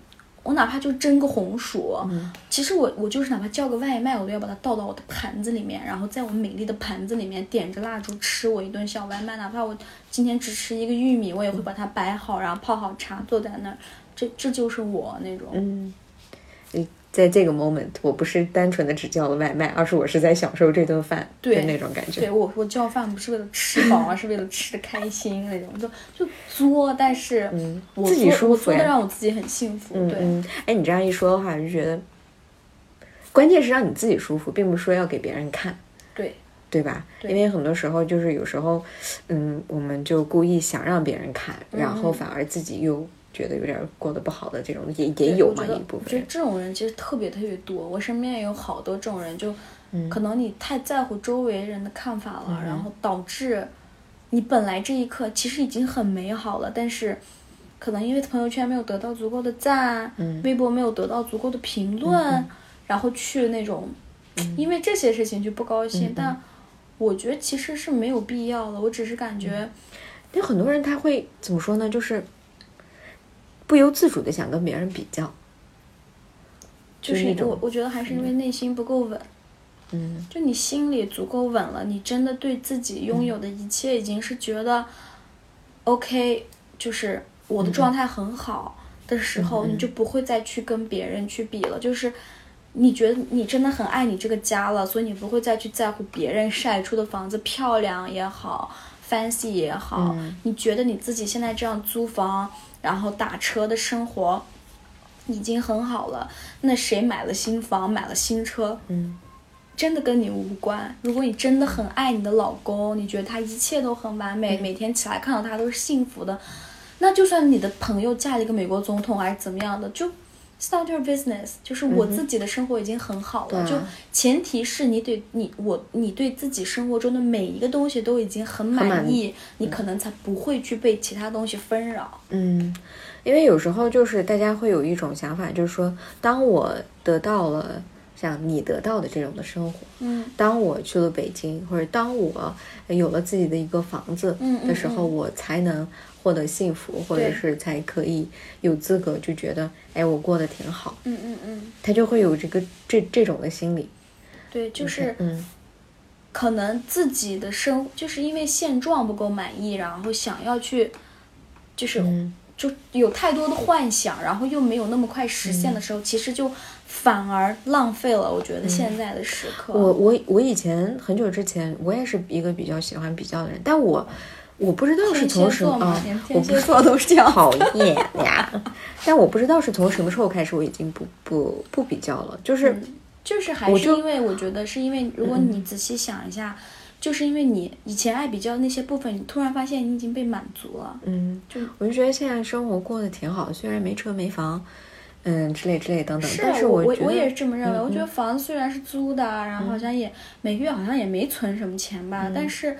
[0.44, 9.36] 我哪怕就蒸个红薯，嗯其实我我就是哪怕叫个外卖，我都要把它倒到我的盘子里面，然后在我美丽的盘子里面点着蜡烛吃我一顿小外卖。
[9.36, 9.76] 哪怕我
[10.10, 13.76] 今天只吃一个玉米，我也会把它摆好，然后泡好茶，坐在那儿。
[14.14, 15.48] 这这就是我那种。
[15.52, 15.92] 嗯，
[17.14, 22.22] 在这个 moment，我不是单纯的只叫了外卖，而是我是在享受这顿饭对的那种感觉。
[22.22, 25.88] 对我，我叫饭不是为了吃饱，而是为了吃的开心那种，就
[26.18, 27.48] 就作，但是
[27.94, 29.94] 我自己舒服呀做的让我自己很幸福。
[30.08, 32.00] 对，嗯嗯，哎，你这样一说的话，我就觉得，
[33.30, 35.78] 关键是让你自己舒服，并不是说要给别人看。
[36.16, 36.34] 对，
[36.68, 37.06] 对吧？
[37.22, 38.84] 因为很多时候就是有时候，
[39.28, 46.04] 嗯，我们就故意想让别人看，然后反而自己又觉得有点过得不好的这种，也也有嘛一部分人。
[46.04, 49.52] 我觉得这种人其实特别特别多，我身边也有好多这种人，就
[49.90, 53.66] 嗯可能你太在乎周围人的看法了，然后导致
[54.30, 57.18] 你本来这一刻其实已经很美好了，但是
[57.78, 62.44] 可能因为朋友圈没有得到足够的赞，嗯微博没有得到足够的评论，
[62.86, 63.88] 然后去那种
[64.36, 66.40] 嗯因为这些事情就不高兴，但
[66.98, 69.68] 我觉得其实是没有必要的，我只是感觉。
[70.32, 71.88] 有很多人他会怎么说呢？
[71.88, 72.24] 就是
[73.66, 75.32] 不由自主的想跟别人比较。
[77.02, 79.20] 就是我，我觉得还是因为内心不够稳。
[79.92, 84.84] 嗯就你心里足够稳了，你真的对自己拥有的一切已经是觉得、
[85.84, 86.46] OK，
[86.78, 91.78] 就是我的状态很好的时候，你就不会再去跟别人去比了。
[91.78, 92.10] 就是
[92.72, 98.74] 你觉得你真的很爱你这个家了，所以你不会再去在乎别人晒出的房子漂亮也好
[99.08, 102.50] ，fancy 也好，你觉得你自己现在这样租房，
[102.84, 104.40] 然后打车的生活。
[105.26, 106.28] 已经很好了，
[106.60, 109.18] 那谁买了新房，买了新车，嗯
[109.74, 110.94] 真的跟你无关。
[111.00, 116.38] 如果你真的很爱你的老公，你觉得他一切都很完美，每天起来看到他都是幸福的，
[116.98, 120.10] 那就算你的朋友嫁了一个美国总统还是怎么样的，就
[120.70, 121.52] not your business。
[121.62, 123.76] 就是我自己的生活已经很好了，就
[124.12, 132.20] 前提是你对你我你对自己生活中的每一个东西都已经很满满意，你可能才不会去被其他东西纷扰。
[132.30, 132.74] 嗯，
[133.22, 137.82] 因为有时候就是大家会有一种想法，就是说，当我得到了
[138.16, 142.54] 像你得到的这种的生活，嗯当我去了北京，或者当我
[142.88, 144.36] 有了自己的一个房子
[144.66, 145.86] 的时候，我才能
[146.24, 148.26] 获得幸福，或者是才可以
[148.62, 150.96] 有资格就觉得，哎，我过得挺好。
[151.04, 153.88] 嗯嗯嗯，他就会有这个这这种的心理，
[154.50, 155.14] 对，就是。
[155.20, 155.46] 嗯
[156.34, 160.90] 可能自己的生就是因为现状不够满意，然后想要去
[161.76, 166.50] 就是、嗯就有太多的幻想，然后又没有那么快实现的时候，其实就
[166.88, 168.28] 反而浪费了。
[168.32, 174.04] 我觉得现在的时刻，我我我以前很久之前，我也是一个比较喜欢比较的人，但我
[174.56, 177.30] 我不知道是从什么我不天蝎座都是这样。
[177.30, 177.94] 讨厌
[178.24, 178.62] 呀，
[179.04, 182.80] 但我不知道是从什么时候开始，我已经不不不比较了，就是、
[183.24, 186.56] 就是还是因为我觉得是因为，如果你仔细想一下，
[187.00, 190.98] 就是因为你以前爱比较那些部分，你突然发现你已经被满足了。
[191.04, 194.64] 嗯，就我就觉得现在生活过得挺好，虽然没车没房，
[195.24, 197.78] 嗯之类之类等等，是但是我我我也是这么认为。
[197.78, 200.10] 嗯我觉得房子虽然是租的，然后好像也、
[200.42, 202.32] 每个月好像也没存什么钱吧，嗯。
[202.34, 202.76] 但是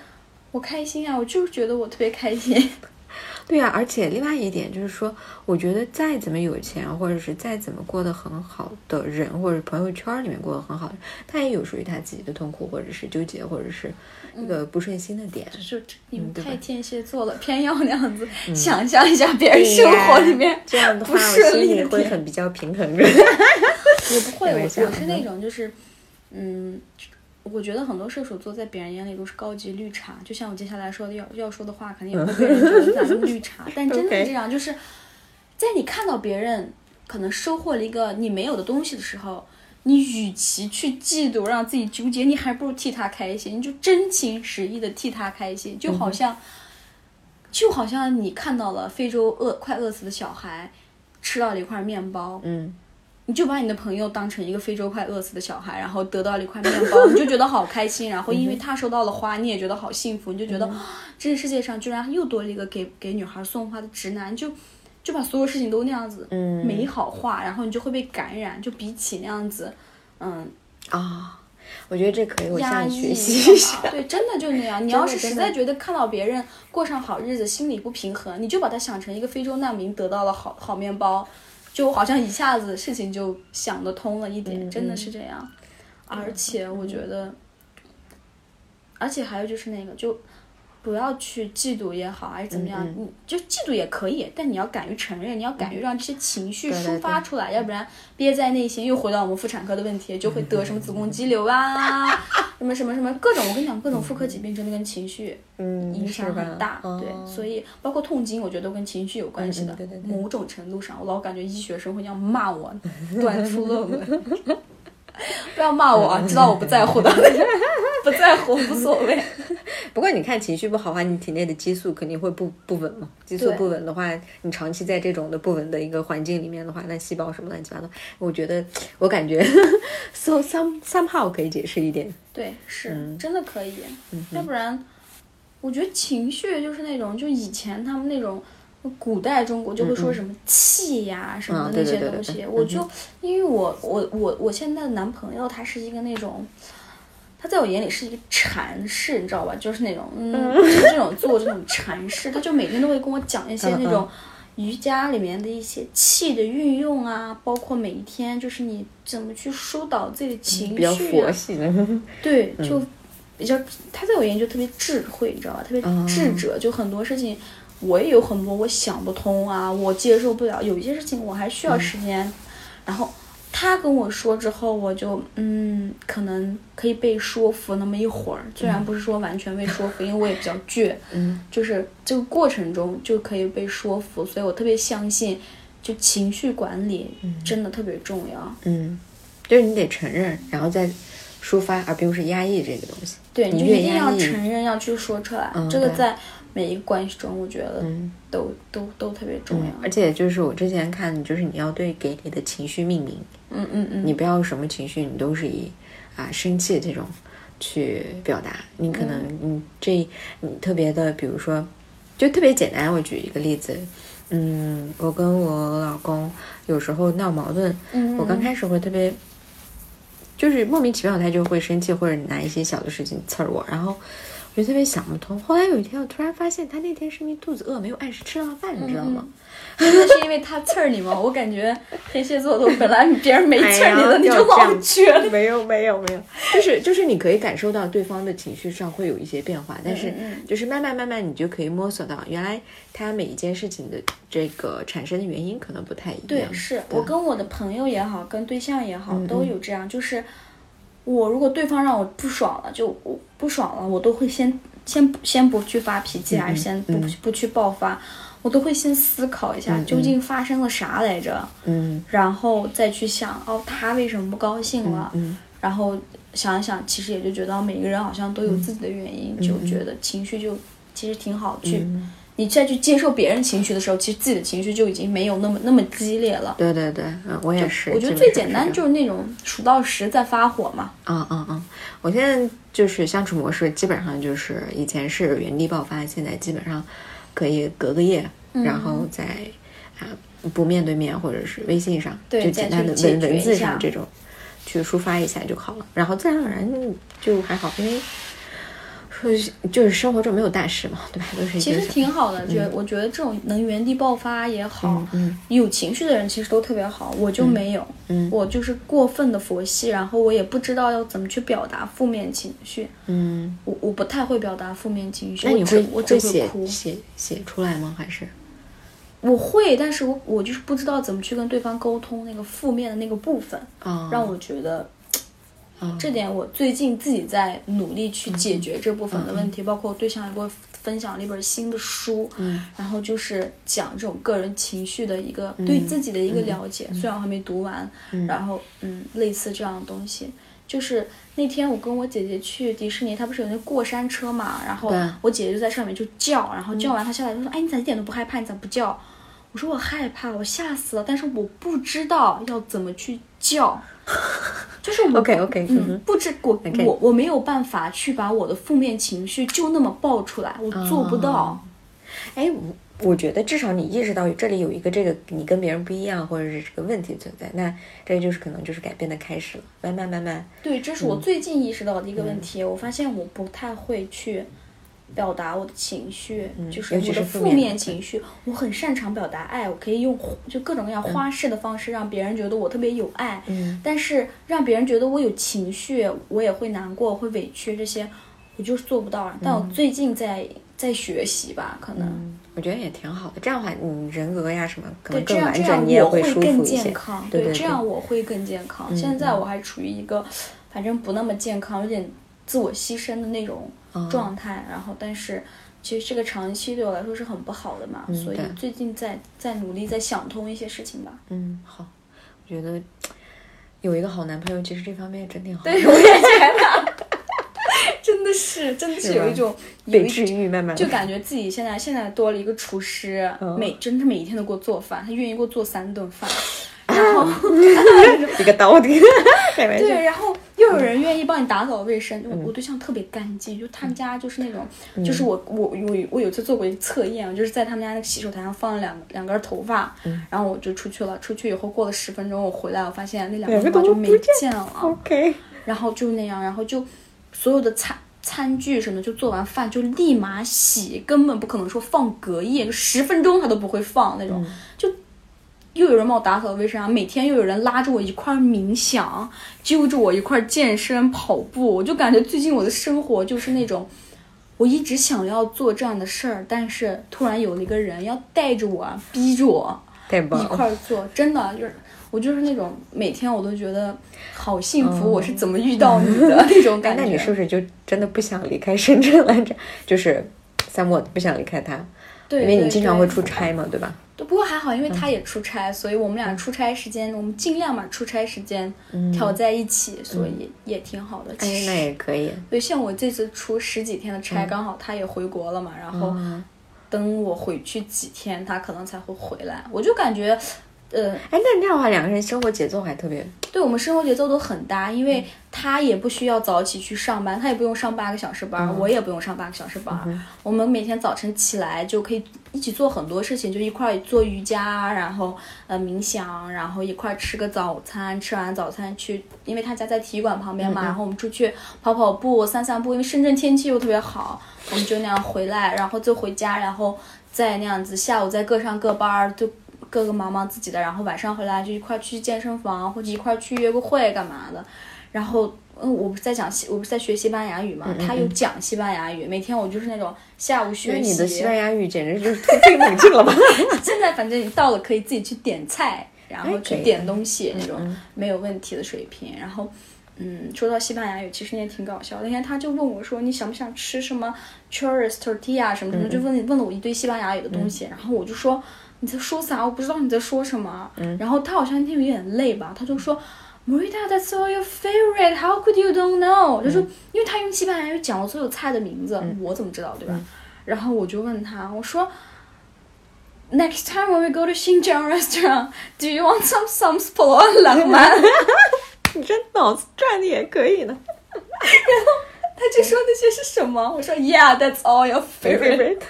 [0.54, 2.70] 我开心啊，我就是觉得我特别开心。
[3.48, 5.14] 对呀、而且另外一点就是说，
[5.44, 10.94] 我觉得再怎么有钱，或者是再怎么过得很好的人，或者朋友圈里面过得很好的，
[11.26, 13.92] 他也有属于他自己的痛苦，或者是纠结，或者是
[14.36, 15.44] 一个不顺心的点。
[15.68, 15.76] 就
[16.10, 21.82] 你们太天蝎座了，偏要那样子、想象一下别人生活里面这样的话，不我心里。
[21.82, 23.04] 会很比较平衡着。
[24.14, 25.70] 我不会，我开玩笑我是那种就是，
[26.30, 26.80] 嗯，
[27.44, 34.74] 我觉得很多射手座在别人眼里都是高级绿茶，就像我接下来说的要要说的话，肯定也会被人觉得咱们绿茶，但真的是这样，就是
[35.56, 36.72] 在你看到别人
[37.06, 39.46] 可能收获了一个你没有的东西的时候。
[39.86, 46.34] 你与其去嫉妒，让自己纠结，你还不如替他开心，你就真情实意的替他开心，就好像，
[47.52, 50.72] 就好像你看到了非洲饿快饿死的小孩，
[51.20, 52.74] 吃到了一块面包，嗯，
[53.26, 58.10] 你就把你的朋友当成一个非洲快饿死的小孩，然后得到了一块面包，你就觉得好开心。
[58.10, 60.84] 然后因为他收到了花，你也觉得好幸福，你就觉得、啊
[61.16, 64.52] 这个世界上居然又多了一个给给女孩送花的直男，就
[65.02, 68.60] 就把所有事情都那样子嗯美好化，然后你就会被感染。
[68.60, 69.72] 就比起那样子，
[70.20, 70.46] 嗯，
[70.90, 71.40] 啊、
[71.88, 73.80] 我觉得这可以，我压向你抑学习一下。
[73.90, 74.82] 对，真的就那样。
[74.86, 81.26] 你要是实在觉得看到别人过上好日子，心里不平衡，你就把他想成一个非洲难民得到了好好面包，
[81.74, 85.46] 就好像一下子事情就想得通了一点，嗯真的是这样。
[86.06, 87.34] 而且我觉得，
[89.00, 90.16] 而且还有就是那个，就
[90.84, 97.86] 不要去嫉妒也好，还是怎么样，嗯你就嫉妒也可以，但你要敢于承认，你要敢于让这些情绪抒发出来，要不然
[98.18, 102.10] 憋在内心，又回到我们妇产科的问题，就会得什么子宫肌瘤啊，
[102.60, 109.74] 什么什么什么各种，我跟你讲，各种妇科疾病真的跟情绪嗯，影响很大，对，哦所以包括痛经，我觉得都跟情绪有关系的。
[110.04, 112.74] 某种程度上，我老感觉医学生会这样骂我，
[113.20, 114.22] 短出论文。
[115.54, 117.10] 不要骂我啊，知道我不在乎的，
[118.02, 119.22] 不在乎无所谓。
[119.94, 123.08] 不过你看情绪不好的话，你体内的激素肯定会不不稳嘛。
[123.24, 124.10] 激素不稳的话，
[124.42, 127.88] 你长期在这种的不稳的一个环境里面的话，那细胞什么乱七八糟，
[128.18, 128.64] 我觉得
[128.98, 129.44] 我感觉
[130.12, 132.12] so some somehow 可以解释一点。
[132.32, 133.74] 对，是、嗯真的可以，
[134.32, 134.84] 要不然，
[135.60, 138.42] 我觉得情绪就是那种，就以前他们那种。
[138.98, 142.86] 古代中国就会说什么气呀、什么的那些东西，对我就
[143.22, 146.46] 因为我我我我现在的男朋友他是一个那种，
[147.40, 149.54] 他在我眼里是一个禅师，你知道吧？
[149.56, 154.06] 就是那种嗯，就是这种做这种禅师，他就每天都会跟我讲一些嗯那种
[154.56, 161.72] 瑜伽里面的一些气的运用啊，包括每一天就是你怎么去疏导自己的情比较绪啊，佛系的，
[162.22, 162.80] 对，就
[163.36, 163.58] 比较
[163.92, 165.64] 他在我眼里就特别智慧，你知道吧？
[165.66, 167.36] 特别智者，就很多事情
[167.86, 172.32] 我也有很多我想不通啊，我接受不了，有一些事情我还需要时间，
[172.84, 173.08] 然后。
[173.56, 185.40] 他跟我说之后，我就嗯，可能可以被说服那么一会儿，虽然不是说完全被说服，因为我也比较倔， 嗯，就是这个过程中就可以被说服，所以我特别相信，
[185.80, 188.56] 就情绪管理真的特别重要。
[188.64, 188.98] 嗯，
[189.46, 190.90] 就是你得承认，然后再
[191.40, 193.18] 抒发，而并不是压抑这个东西。
[193.32, 195.52] 对，你你就一定要承认，要去说出来。
[195.54, 196.18] 嗯这个在
[196.54, 198.10] 每一个关系中，我觉得嗯。
[198.30, 199.70] 都、都都特别重要。
[199.82, 203.18] 而且就是我之前看，就是你要对给你的情绪命名，
[203.50, 205.70] 嗯嗯嗯，你不要什么情绪你都是以
[206.16, 207.04] 啊生气这种
[207.60, 209.96] 去表达，你可能你这
[210.40, 211.64] 你特别的，比如说
[212.18, 213.78] 就特别简单，我举一个例子，
[214.30, 216.30] 嗯，我跟我老公
[216.66, 218.16] 有时候闹矛盾，嗯。
[218.16, 219.12] 我刚开始会特别。
[220.36, 223.96] 就是莫名其妙，他就会生气，或者拿一些小的事情刺儿我，然后
[224.54, 225.38] 我就特别想不通。
[225.40, 229.26] 后来有一天，我突然发现他那天是因为肚子饿，没有按时吃上饭，你知道吗？
[229.76, 231.18] 真的是因为他刺儿你吗？
[231.18, 231.76] 我感觉
[232.12, 235.04] 天蝎座都本来别人没哎刺儿你的，你就老撅。
[235.30, 236.20] 没有没有没有，
[236.52, 242.60] 就是就是你可以感受到对方的情绪上会有一些变化，但是嗯就是慢慢慢慢你就可以摸索到，原来
[242.92, 243.96] 他每一件事情的
[244.30, 246.26] 这个产生的原因可能不太一样。
[246.28, 250.22] 对，是我跟我的朋友也好，跟对象也好，嗯都有这样，就是
[251.04, 258.00] 我如果对方让我不爽了，就我不爽了，我都会先先不先不去发脾气，还是先不不去爆发。
[258.42, 262.04] 我都会先思考一下究竟发生了啥来着，嗯。
[262.08, 265.96] 然后再去想哦，他为什么不高兴了，嗯然后
[266.34, 270.54] 想一想，其实也就觉得每个人好像都有自己的原因，就觉得情绪就
[270.94, 271.86] 其实挺好去。
[272.36, 276.54] 你再去接受别人情绪的时候，其实自己的情绪就已经没有那么那么激烈了。
[276.58, 277.90] 对对对，嗯，我也是。
[277.90, 280.90] 我觉得最简单就是那种数到十再发火嘛。
[281.06, 281.64] 嗯嗯嗯，
[282.02, 286.84] 我现在就是相处模式，基本上就是以前是原地爆发，现在基本上
[287.34, 289.24] 可以隔个夜，嗯然后再
[290.00, 290.06] 啊
[290.52, 294.04] 不面对面或者是微信上，就简单的文文字上这种
[294.66, 298.00] 去抒发一下就好了，然后自然而然就还好，因为说
[299.70, 301.26] 就是生活中没有大事嘛，对吧？
[301.38, 317.94] 都是一其实挺好的，觉、我觉得这种能原地爆发也好，嗯有情绪的人其实都特别好，我就没有，嗯我就是过分的佛系，然后我也不知道要怎么去表达负面情绪，嗯，我我不太会表达负面情绪，那你会我只会写哭，写写出来吗？
[317.96, 318.28] 还是
[319.20, 324.86] 我会，但是我我就是不知道怎么去跟对方沟通那个负面的那个部分，啊让我觉得。
[325.80, 330.50] 啊这点我最近自己在努力去解决这部分的问题，包括我对象也给我
[330.82, 337.90] 分享了一本新的书，嗯然后就是讲这种个人情绪的一个、对自己的一个了解，虽然我还没读完，
[338.26, 340.30] 然后嗯，类似这样的东西。
[340.66, 344.90] 就是那天我跟我姐姐去迪士尼，她不是有那过山车嘛，然后
[345.20, 348.40] 我姐姐就在上面就叫，然后叫完她下来就说：“哎，你咋一点都不害怕？
[348.40, 348.98] 你咋不叫？”
[349.52, 353.80] 我说：“我害怕，我吓死了，但是我不知道要怎么去叫。”
[354.82, 361.30] 就是我 OK，OK，嗯嗯哼，不知我 OK 我我没有办法去把我的负面情绪就那么爆出来，我做不到。
[361.30, 361.58] 哦
[362.36, 367.74] 哎，我我觉得至少你意识到这里有一个这个你跟别人不一样，或者是这个问题存在，那
[368.06, 369.64] 这就是可能就是改变的开始了。
[369.82, 372.62] 慢慢慢慢，对，这是我最近意识到的一个问题。
[372.62, 374.44] 我发现我不太会去
[375.14, 378.20] 表达我的情绪，就是我的负面情绪。
[378.44, 380.18] 我很擅长表达爱，我可以用
[380.48, 383.42] 就各种各样花式的方式让别人觉得我特别有爱。
[383.46, 388.08] 嗯但是让别人觉得我有情绪，我也会难过，会委屈这些，
[388.56, 389.32] 我就是做不到。
[389.42, 390.46] 但我最近在
[390.76, 392.36] 在学习吧，可能。
[392.56, 393.40] 我觉得也挺好的。
[393.40, 396.92] 这样的话，你人格呀什么可对，能更完这样这样整，你也我会更舒服一些健。
[396.92, 397.26] 康。
[397.30, 398.96] 对对这样我会更健康。
[398.96, 400.24] 现在我还处于一个，
[400.70, 402.08] 反正不那么健康，有点
[402.46, 404.64] 自我牺牲的那种哦状态。
[404.68, 405.42] 然后，但是
[405.82, 411.12] 其实这个长期对我来说是很不好的嘛，所以最近在在努力在想通一些事情吧。
[411.28, 411.84] 嗯，好，
[412.44, 412.80] 我觉得
[413.80, 415.70] 有一个好男朋友，其实这方面真挺好的。
[415.72, 416.94] 对，我也觉得，
[418.02, 419.54] 真的是，真的是有一种
[419.84, 426.30] 有被一治愈，慢慢就感觉自己现在现在多了一个厨师，每真的每一天都给我做饭，他愿意给我做三顿饭，
[426.88, 427.24] 然后。
[428.38, 428.88] 一个刀的，
[429.54, 429.86] 开玩笑。
[429.86, 430.34] 对，然后
[430.64, 432.22] 又有人愿意帮你打扫卫生。
[432.28, 434.66] 我我对象特别干净，就他们家就是那种，
[435.04, 439.94] 就是我我我我有次做过一个测验，我就是在他们家那个洗手台上放了两两根头发，
[440.30, 441.18] 然后我就出去了。
[441.18, 444.08] 出去以后过了十分钟，我回来我发现那两根头发就没
[444.40, 445.34] 见了，OK，
[445.64, 446.84] 然后就那样，然后就
[447.32, 447.96] 所有的餐。
[448.26, 454.42] 餐具什么，就做完饭就立马洗，根本不可能说放隔夜，就十分钟他都不会放那种，
[454.78, 454.88] 就
[455.74, 459.30] 又有人帮我打扫卫生啊，每天又有人拉着我一块儿冥想，
[459.62, 463.86] 揪着我一块儿健身跑步，我就感觉最近我的生活就是那种，
[464.56, 469.80] 我一直想要做这样的事儿，但是突然有了一个人要带着我，逼着我
[470.10, 470.20] 一。
[470.46, 471.74] 块儿做，真的就是
[472.12, 473.96] 我就是那种每天我都觉得
[474.32, 477.02] 好幸福，我是怎么遇到你的那种哎感觉。
[477.02, 479.52] 那你是不是就真的不想离开深圳来着？
[479.84, 480.30] 就是
[480.68, 481.84] 三莫不想离开他，
[482.34, 483.94] 对，因为你经常会出差嘛，对吧？
[484.16, 488.72] 对，不过还好，因为他也出差，所以我们俩出差时间，我们尽量把出差时间
[489.12, 491.32] 调在一起，所以也挺好的。
[491.32, 492.30] 哎其，实，那也可以。
[492.48, 496.14] 对，像我这次出十几天的差，刚好他也回国了嘛，然后
[496.88, 499.64] 等我回去几天，他可能才会回来。
[499.72, 500.38] 我就感觉，
[500.94, 503.26] 呃，哎，那这样的话，两个人生活节奏还特别。
[503.50, 509.96] 对我们生活节奏都很搭，因嗯为他也不需要早起去上班，他也不用上八个小时班，嗯我也不用上八个小时班。
[510.42, 512.22] 我们每天早晨起来就可以
[512.52, 521.52] 一起做很多事情，就一块儿做瑜伽，然后呃冥想，然后一块儿吃个早餐，吃完早餐去，因为他家在体育馆旁边嘛，嗯然后我们出去
[521.82, 524.40] 跑跑步、散散步，因为深圳天气又特别好，
[524.70, 526.96] 我们就那样回来，然后就回家，然后
[527.32, 529.48] 再那样子下午再各上各班儿，就
[529.94, 534.64] 各个忙忙自己的，然后晚上回来就一块儿去健身房或者一块儿去约个会干嘛的。
[535.12, 541.12] 然后，嗯，我不是在讲西，我不是在学西班牙语嘛，他有讲西班牙语，每天我就是那种下午学习。
[541.12, 543.32] 你的西班牙语简直就是突飞猛进了吧？
[543.84, 549.38] 现在反正你到了可以自己去点菜，然后去点东西那种没有问题的水平。
[549.38, 549.72] 然后
[550.16, 552.24] 嗯，说到西班牙语，其实也挺搞笑的。
[552.24, 554.34] 那天他就问我说：“你想不想吃什么
[554.72, 557.84] churros tortilla 什么什么？”就问问了我一堆西班牙语的东西。
[557.84, 558.62] 然后我就说
[559.04, 559.62] ：“你在说啥？
[559.62, 560.90] 我不知道你在说什么。”
[561.20, 563.20] 然后他好像那天有点累吧，他就说
[563.68, 565.36] ：“Marita, that's all your favorite.
[565.36, 566.78] How could you don't know？” 就是
[567.12, 570.18] 因为他用西班牙语讲了所有菜的名字，我怎么知道对吧？
[570.64, 572.10] 然后我就问他，我说。
[573.52, 575.68] Next time when we go to Xinjiang restaurant,
[575.98, 578.18] do you want some some spolo 冷曼？
[579.14, 580.96] 你这脑子转的也可以呢。
[581.06, 582.12] 然后
[582.56, 583.92] 他就说那些是什么？
[583.94, 586.00] 我说 Yeah, that's all your favorite.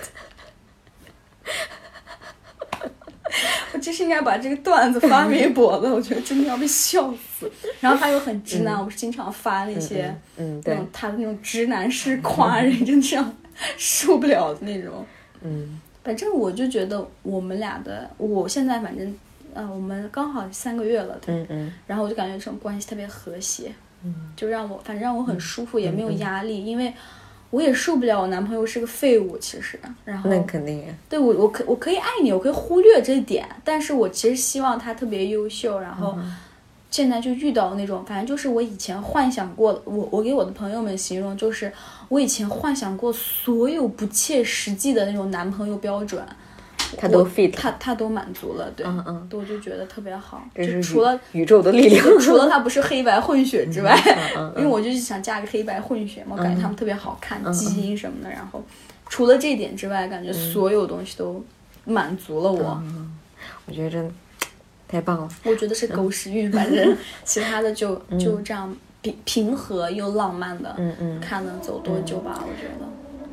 [3.73, 7.51] 我真是应该把这个段子发微博了，我觉得真的要被笑死。
[7.81, 13.23] 然后他又很直男，我不是经常发那些，嗯，对，他的那种直男式夸人，真是
[13.77, 15.05] 受不了的那种。
[15.43, 15.81] 嗯。
[16.03, 19.19] 反正我就觉得我们俩的，我现在反正，
[19.55, 23.73] 呃，我们刚好三个月了，嗯嗯，然后我就感觉这种关系特别和谐，
[24.05, 26.93] 嗯，就让我反正让我很舒服，也没有压力，因为
[27.55, 36.19] 我也受不了我男朋友是个废物，其实，然后那肯定，对我我可我可以爱你，我可以忽略这一点，但是我其实希望他特别优秀，然后
[36.91, 41.73] 现在就遇到那种，反正就是我以前幻想过，我我给我的朋友们形容就是。
[42.11, 46.23] 我以前幻想过所有不切实际的那种男朋友标准，
[46.97, 50.43] 他都 fit，他他都满足了，对，嗯嗯，我就觉得特别好。
[50.55, 53.97] 就除了宇宙的力量， 除了他不是黑白混血之外，
[54.37, 58.31] 嗯 因为我就是想嫁个黑白混血嘛，感觉他们特别好看，基因什么的。
[58.31, 58.63] 然后
[59.09, 61.45] 除了这点之外，感觉所有东西都
[61.85, 62.83] 满足了我。
[63.67, 64.15] 我觉得真
[64.87, 65.29] 太棒了。
[65.45, 68.75] 我觉得是狗屎运，反正 其他的就就这样。
[69.05, 72.89] 平平和又浪漫的，嗯嗯，看能走多久吧，我觉得。